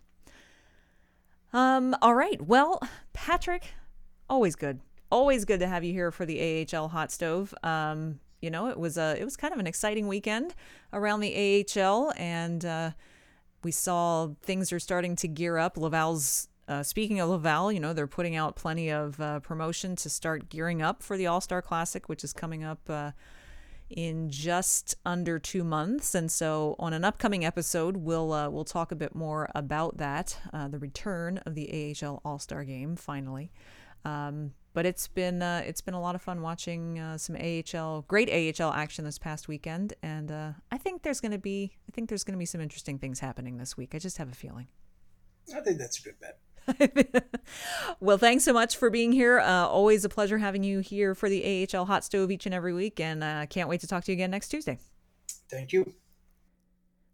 Um, 1.53 1.97
all 2.03 2.15
right. 2.15 2.41
Well, 2.41 2.81
Patrick, 3.13 3.69
always 4.29 4.57
good. 4.57 4.81
Always 5.11 5.45
good 5.45 5.61
to 5.61 5.69
have 5.69 5.85
you 5.85 5.93
here 5.93 6.11
for 6.11 6.27
the 6.27 6.67
AHL 6.73 6.89
hot 6.89 7.13
stove. 7.13 7.55
Um, 7.63 8.21
you 8.43 8.51
know, 8.51 8.69
it 8.69 8.79
was 8.79 8.99
a 8.99 9.17
it 9.19 9.25
was 9.25 9.37
kind 9.37 9.55
of 9.55 9.61
an 9.61 9.67
exciting 9.67 10.09
weekend 10.09 10.55
around 10.93 11.21
the 11.21 11.65
AHL, 11.77 12.13
and 12.17 12.65
uh, 12.65 12.91
we 13.63 13.71
saw 13.71 14.31
things 14.43 14.73
are 14.73 14.81
starting 14.81 15.17
to 15.17 15.29
gear 15.29 15.59
up. 15.59 15.77
Laval's 15.77 16.49
uh, 16.69 16.83
speaking 16.83 17.21
of 17.21 17.29
Laval, 17.29 17.71
you 17.71 17.79
know, 17.79 17.93
they're 17.93 18.07
putting 18.07 18.35
out 18.35 18.57
plenty 18.57 18.91
of 18.91 19.21
uh, 19.21 19.41
promotion 19.41 19.95
to 19.97 20.11
start 20.11 20.49
gearing 20.49 20.83
up 20.83 21.03
for 21.03 21.17
the 21.17 21.27
All 21.27 21.41
Star 21.41 21.63
Classic, 21.63 22.09
which 22.09 22.25
is 22.25 22.33
coming 22.33 22.65
up 22.65 22.81
uh, 22.89 23.13
in 23.89 24.29
just 24.31 24.97
under 25.05 25.39
two 25.39 25.63
months. 25.63 26.15
And 26.15 26.31
so, 26.31 26.75
on 26.79 26.93
an 26.93 27.05
upcoming 27.05 27.45
episode, 27.45 27.99
we'll 27.99 28.33
uh, 28.33 28.51
we'll 28.51 28.65
talk 28.65 28.91
a 28.91 28.97
bit 28.97 29.15
more 29.15 29.49
about 29.55 29.99
that, 29.99 30.39
uh, 30.53 30.67
the 30.67 30.79
return 30.79 31.39
of 31.47 31.55
the 31.55 31.95
AHL 32.03 32.21
All 32.25 32.41
Star 32.41 32.65
Game 32.65 32.97
finally. 32.97 33.53
Um, 34.05 34.53
but 34.77 34.85
it's 34.85 35.09
been 35.09 35.41
uh, 35.41 35.63
it's 35.65 35.81
been 35.81 35.95
a 35.95 36.01
lot 36.01 36.15
of 36.15 36.21
fun 36.21 36.43
watching 36.43 37.03
some 37.17 37.35
AHL, 37.35 38.03
great 38.03 38.29
AHL 38.61 38.75
action 38.75 39.07
this 39.07 39.19
past 39.19 39.49
weekend, 39.49 39.95
and 40.03 40.31
I 40.31 40.77
think 40.77 41.03
there's 41.03 41.21
going 41.21 41.33
to 41.33 41.39
be 41.39 41.73
I 41.89 41.93
think 41.93 42.11
there's 42.11 42.25
going 42.25 42.35
to 42.35 42.39
be 42.39 42.45
some 42.45 42.61
interesting 42.61 42.99
things 42.99 43.21
happening 43.21 43.57
this 43.57 43.79
week. 43.79 43.95
I 43.95 43.99
just 43.99 44.19
have 44.19 44.29
a 44.29 44.35
feeling. 44.35 44.69
I 45.57 45.61
think 45.61 45.79
that's 45.79 45.99
a 45.99 46.03
good 46.03 46.21
bet. 46.21 46.39
well, 48.01 48.19
thanks 48.19 48.45
so 48.45 48.53
much 48.53 48.77
for 48.77 48.91
being 48.91 49.13
here. 49.13 49.39
Uh, 49.39 49.67
always 49.67 50.05
a 50.05 50.11
pleasure 50.11 50.37
having 50.37 50.63
you 50.63 50.81
here 50.81 51.15
for 51.15 51.31
the 51.31 51.67
AHL 51.73 51.87
Hot 51.87 52.05
Stove 52.05 52.31
each 52.31 52.45
and 52.45 52.55
every 52.55 52.75
week, 52.75 53.01
and 53.01 53.25
uh, 53.25 53.47
can't 53.47 53.71
wait 53.71 53.81
to 53.81 53.87
talk 53.87 54.05
to 54.05 54.13
you 54.13 54.17
again 54.17 54.31
next 54.31 54.49
Tuesday. 54.49 54.79
Thank 55.49 55.73
you. 55.73 55.95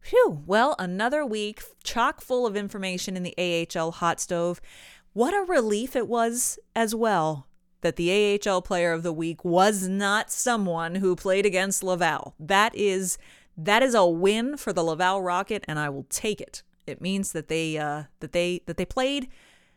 Phew. 0.00 0.42
Well, 0.46 0.74
another 0.80 1.24
week 1.24 1.62
chock 1.84 2.20
full 2.22 2.44
of 2.44 2.56
information 2.56 3.16
in 3.16 3.22
the 3.22 3.68
AHL 3.78 3.92
Hot 3.92 4.18
Stove. 4.18 4.60
What 5.12 5.32
a 5.32 5.44
relief 5.44 5.94
it 5.94 6.08
was 6.08 6.58
as 6.74 6.92
well 6.94 7.46
that 7.82 7.96
the 7.96 8.40
AHL 8.48 8.62
Player 8.62 8.92
of 8.92 9.02
the 9.02 9.12
Week 9.12 9.44
was 9.44 9.86
not 9.86 10.30
someone 10.30 10.96
who 10.96 11.14
played 11.14 11.46
against 11.46 11.82
Laval. 11.82 12.34
That 12.40 12.74
is 12.74 13.18
that 13.56 13.82
is 13.82 13.94
a 13.94 14.06
win 14.06 14.56
for 14.56 14.72
the 14.72 14.82
Laval 14.82 15.20
Rocket, 15.20 15.64
and 15.68 15.78
I 15.78 15.90
will 15.90 16.06
take 16.08 16.40
it. 16.40 16.62
It 16.86 17.00
means 17.00 17.32
that 17.32 17.48
they 17.48 17.76
uh, 17.76 18.04
that 18.20 18.32
they 18.32 18.62
that 18.66 18.76
they 18.76 18.86
played 18.86 19.28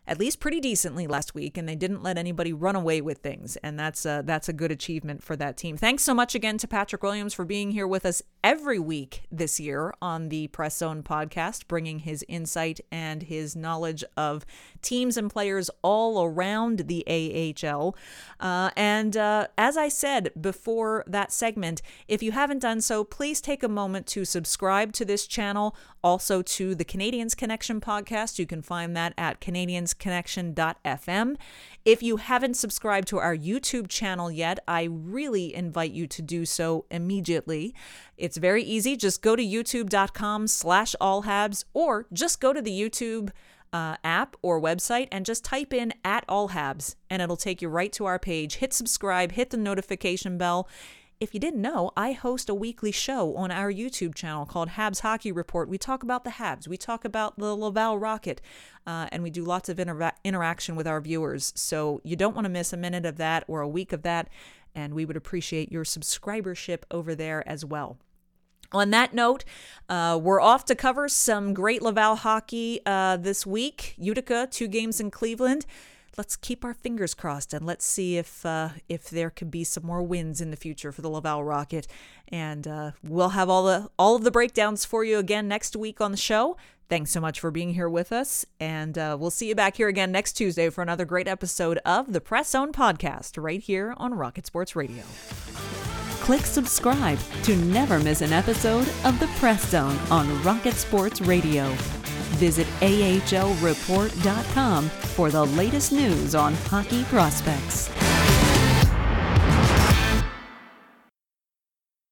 at 0.08 0.20
least 0.20 0.40
pretty 0.40 0.60
decently 0.60 1.08
last 1.08 1.34
week, 1.34 1.58
and 1.58 1.68
they 1.68 1.76
didn't 1.76 2.04
let 2.04 2.18
anybody 2.18 2.54
run 2.54 2.76
away 2.76 3.02
with 3.02 3.20
things, 3.20 3.56
and 3.58 3.80
that's 3.80 4.06
a, 4.06 4.24
that's 4.26 4.50
a 4.50 4.54
good 4.54 4.72
achievement 4.72 5.24
for 5.24 5.36
that 5.36 5.58
team. 5.58 5.78
Thanks 5.78 6.04
so 6.04 6.14
much 6.14 6.36
again 6.36 6.58
to 6.60 6.68
Patrick 6.68 7.04
Williams 7.04 7.34
for 7.34 7.46
being 7.46 7.72
here 7.72 7.88
with 7.88 8.06
us 8.06 8.22
every 8.44 8.80
week 8.80 9.24
this 9.32 9.60
year 9.60 9.94
on 10.02 10.30
the 10.30 10.48
Press 10.50 10.78
Zone 10.78 11.02
podcast, 11.02 11.68
bringing 11.68 12.00
his 12.00 12.24
insight 12.28 12.80
and 12.92 13.24
his 13.24 13.56
knowledge 13.56 14.04
of 14.16 14.46
teams 14.82 15.18
and 15.18 15.32
players 15.32 15.70
all 15.82 16.24
around 16.24 16.88
the 16.88 17.04
AHL. 17.08 17.96
Uh, 18.40 18.70
and 18.76 19.18
uh, 19.18 19.48
as 19.58 19.78
I 19.78 19.88
said 19.88 20.32
before 20.40 21.04
that 21.08 21.32
segment, 21.32 21.82
if 22.08 22.22
you 22.22 22.32
haven't 22.34 22.60
done 22.60 22.82
so, 22.82 23.04
please 23.04 23.42
take 23.42 23.64
a 23.64 23.68
moment 23.68 24.06
to 24.08 24.26
subscribe 24.26 24.94
to 24.94 25.06
this 25.06 25.26
channel, 25.26 25.76
also 26.04 26.42
to 26.44 26.76
the 26.76 26.86
Canadiens 26.86 27.36
Connection 27.36 27.82
podcast. 27.82 28.38
You 28.38 28.46
can 28.46 28.62
find 28.62 28.96
that 28.96 29.14
at 29.18 29.42
CanadiensConnection.fm. 30.00 31.36
If 31.84 32.02
you 32.02 32.18
haven't 32.18 32.56
subscribed 32.56 33.08
to 33.10 33.20
our 33.20 33.36
YouTube 33.36 33.88
channel 33.88 34.32
yet, 34.32 34.60
I 34.68 34.84
really 34.84 35.54
invite 35.54 35.92
you 35.92 36.08
to 36.08 36.22
do 36.22 36.46
so 36.46 36.86
immediately. 36.90 37.74
It's 38.18 38.38
very 38.38 38.64
easy. 38.64 38.96
Just 38.96 39.22
go 39.22 39.36
to 39.36 39.44
youtube.com 39.44 40.48
slash 40.48 40.96
allhabs 41.00 41.66
or 41.74 42.08
just 42.12 42.40
go 42.40 42.54
to 42.54 42.62
the 42.62 42.72
YouTube 42.72 43.30
uh, 43.74 43.98
app 44.04 44.36
or 44.42 44.62
website 44.62 45.10
and 45.12 45.26
just 45.26 45.44
type 45.44 45.74
in 45.74 45.94
at 46.04 46.26
allhabs 46.28 46.96
and 47.10 47.22
it'll 47.22 47.36
take 47.36 47.62
you 47.62 47.68
right 47.68 47.92
to 47.92 48.06
our 48.06 48.18
page. 48.18 48.56
Hit 48.56 48.74
subscribe, 48.74 49.34
hit 49.34 49.50
the 49.50 49.58
notification 49.58 50.38
bell. 50.38 50.70
If 51.22 51.34
you 51.34 51.40
didn't 51.40 51.62
know, 51.62 51.92
I 51.96 52.12
host 52.12 52.50
a 52.50 52.54
weekly 52.54 52.92
show 52.92 53.38
on 53.38 53.50
our 53.50 53.72
YouTube 53.72 54.16
channel 54.16 54.46
called 54.46 54.70
Habs 54.70 55.00
Hockey 55.00 55.32
Report. 55.32 55.70
We 55.70 55.78
talk 55.78 56.04
about 56.04 56.26
the 56.26 56.32
Habs, 56.32 56.68
we 56.68 56.76
talk 56.76 57.06
about 57.06 57.40
the 57.40 57.56
Laval 57.56 57.98
Rocket, 57.98 58.42
uh, 58.86 59.08
and 59.14 59.24
we 59.24 59.30
do 59.30 59.46
lots 59.46 59.70
of 59.70 59.80
inter- 59.80 60.12
interaction 60.26 60.76
with 60.76 60.86
our 60.86 61.00
viewers. 61.00 61.54
So 61.56 62.02
you 62.04 62.18
don't 62.18 62.36
want 62.36 62.46
to 62.46 62.50
miss 62.50 62.74
a 62.74 62.78
minute 62.78 63.06
of 63.06 63.16
that 63.16 63.46
or 63.48 63.62
a 63.62 63.68
week 63.68 63.94
of 63.94 64.02
that, 64.02 64.28
and 64.76 64.94
we 64.94 65.06
would 65.06 65.16
appreciate 65.16 65.72
your 65.72 65.86
subscribership 65.86 66.84
over 66.92 67.16
there 67.16 67.48
as 67.48 67.64
well. 67.64 67.98
On 68.74 68.90
that 68.90 69.14
note, 69.14 69.46
uh, 69.88 70.20
we're 70.22 70.42
off 70.42 70.66
to 70.66 70.76
cover 70.76 71.08
some 71.08 71.54
great 71.54 71.82
Laval 71.82 72.18
hockey 72.18 72.82
uh, 72.86 73.16
this 73.16 73.46
week. 73.46 73.96
Utica, 73.98 74.50
two 74.52 74.68
games 74.68 75.00
in 75.00 75.12
Cleveland. 75.12 75.66
Let's 76.18 76.36
keep 76.36 76.64
our 76.64 76.74
fingers 76.74 77.14
crossed 77.14 77.54
and 77.54 77.66
let's 77.66 77.86
see 77.86 78.18
if 78.18 78.46
uh, 78.46 78.70
if 78.88 79.10
there 79.10 79.30
could 79.30 79.52
be 79.52 79.64
some 79.64 79.86
more 79.86 80.02
wins 80.02 80.42
in 80.42 80.52
the 80.52 80.58
future 80.58 80.92
for 80.92 81.02
the 81.02 81.10
Laval 81.10 81.44
Rocket. 81.44 81.88
And 82.30 82.68
uh, 82.68 82.92
we'll 83.04 83.30
have 83.30 83.50
all 83.50 83.66
the 83.66 83.90
all 84.00 84.16
of 84.16 84.24
the 84.24 84.32
breakdowns 84.32 84.86
for 84.86 85.04
you 85.04 85.18
again 85.18 85.48
next 85.48 85.76
week 85.76 86.00
on 86.02 86.12
the 86.12 86.18
show. 86.18 86.58
Thanks 86.88 87.10
so 87.10 87.20
much 87.20 87.40
for 87.40 87.50
being 87.50 87.74
here 87.74 87.90
with 87.90 88.12
us, 88.12 88.46
and 88.60 88.96
uh, 88.96 89.18
we'll 89.20 89.32
see 89.32 89.48
you 89.48 89.56
back 89.56 89.76
here 89.76 89.88
again 89.88 90.12
next 90.12 90.34
Tuesday 90.34 90.70
for 90.70 90.84
another 90.84 91.04
great 91.04 91.28
episode 91.28 91.80
of 91.80 92.14
the 92.14 92.22
Press 92.22 92.52
Zone 92.52 92.72
podcast 92.72 93.42
right 93.42 93.60
here 93.60 93.96
on 93.98 94.14
Rocket 94.14 94.46
Sports 94.46 94.76
Radio. 94.76 95.04
Click 96.22 96.42
subscribe 96.42 97.18
to 97.44 97.56
never 97.56 98.00
miss 98.00 98.22
an 98.22 98.34
episode 98.34 98.88
of 99.04 99.20
The 99.20 99.28
Press 99.40 99.70
Zone 99.70 99.98
on 100.12 100.44
Rocket 100.44 100.74
Sports 100.74 101.22
Radio. 101.22 101.76
Visit 102.36 102.68
AHLReport.com 102.82 104.90
for 104.90 105.32
the 105.32 105.46
latest 105.46 105.92
news 105.92 106.36
on 106.36 106.54
hockey 106.54 107.04
prospects. 107.06 107.90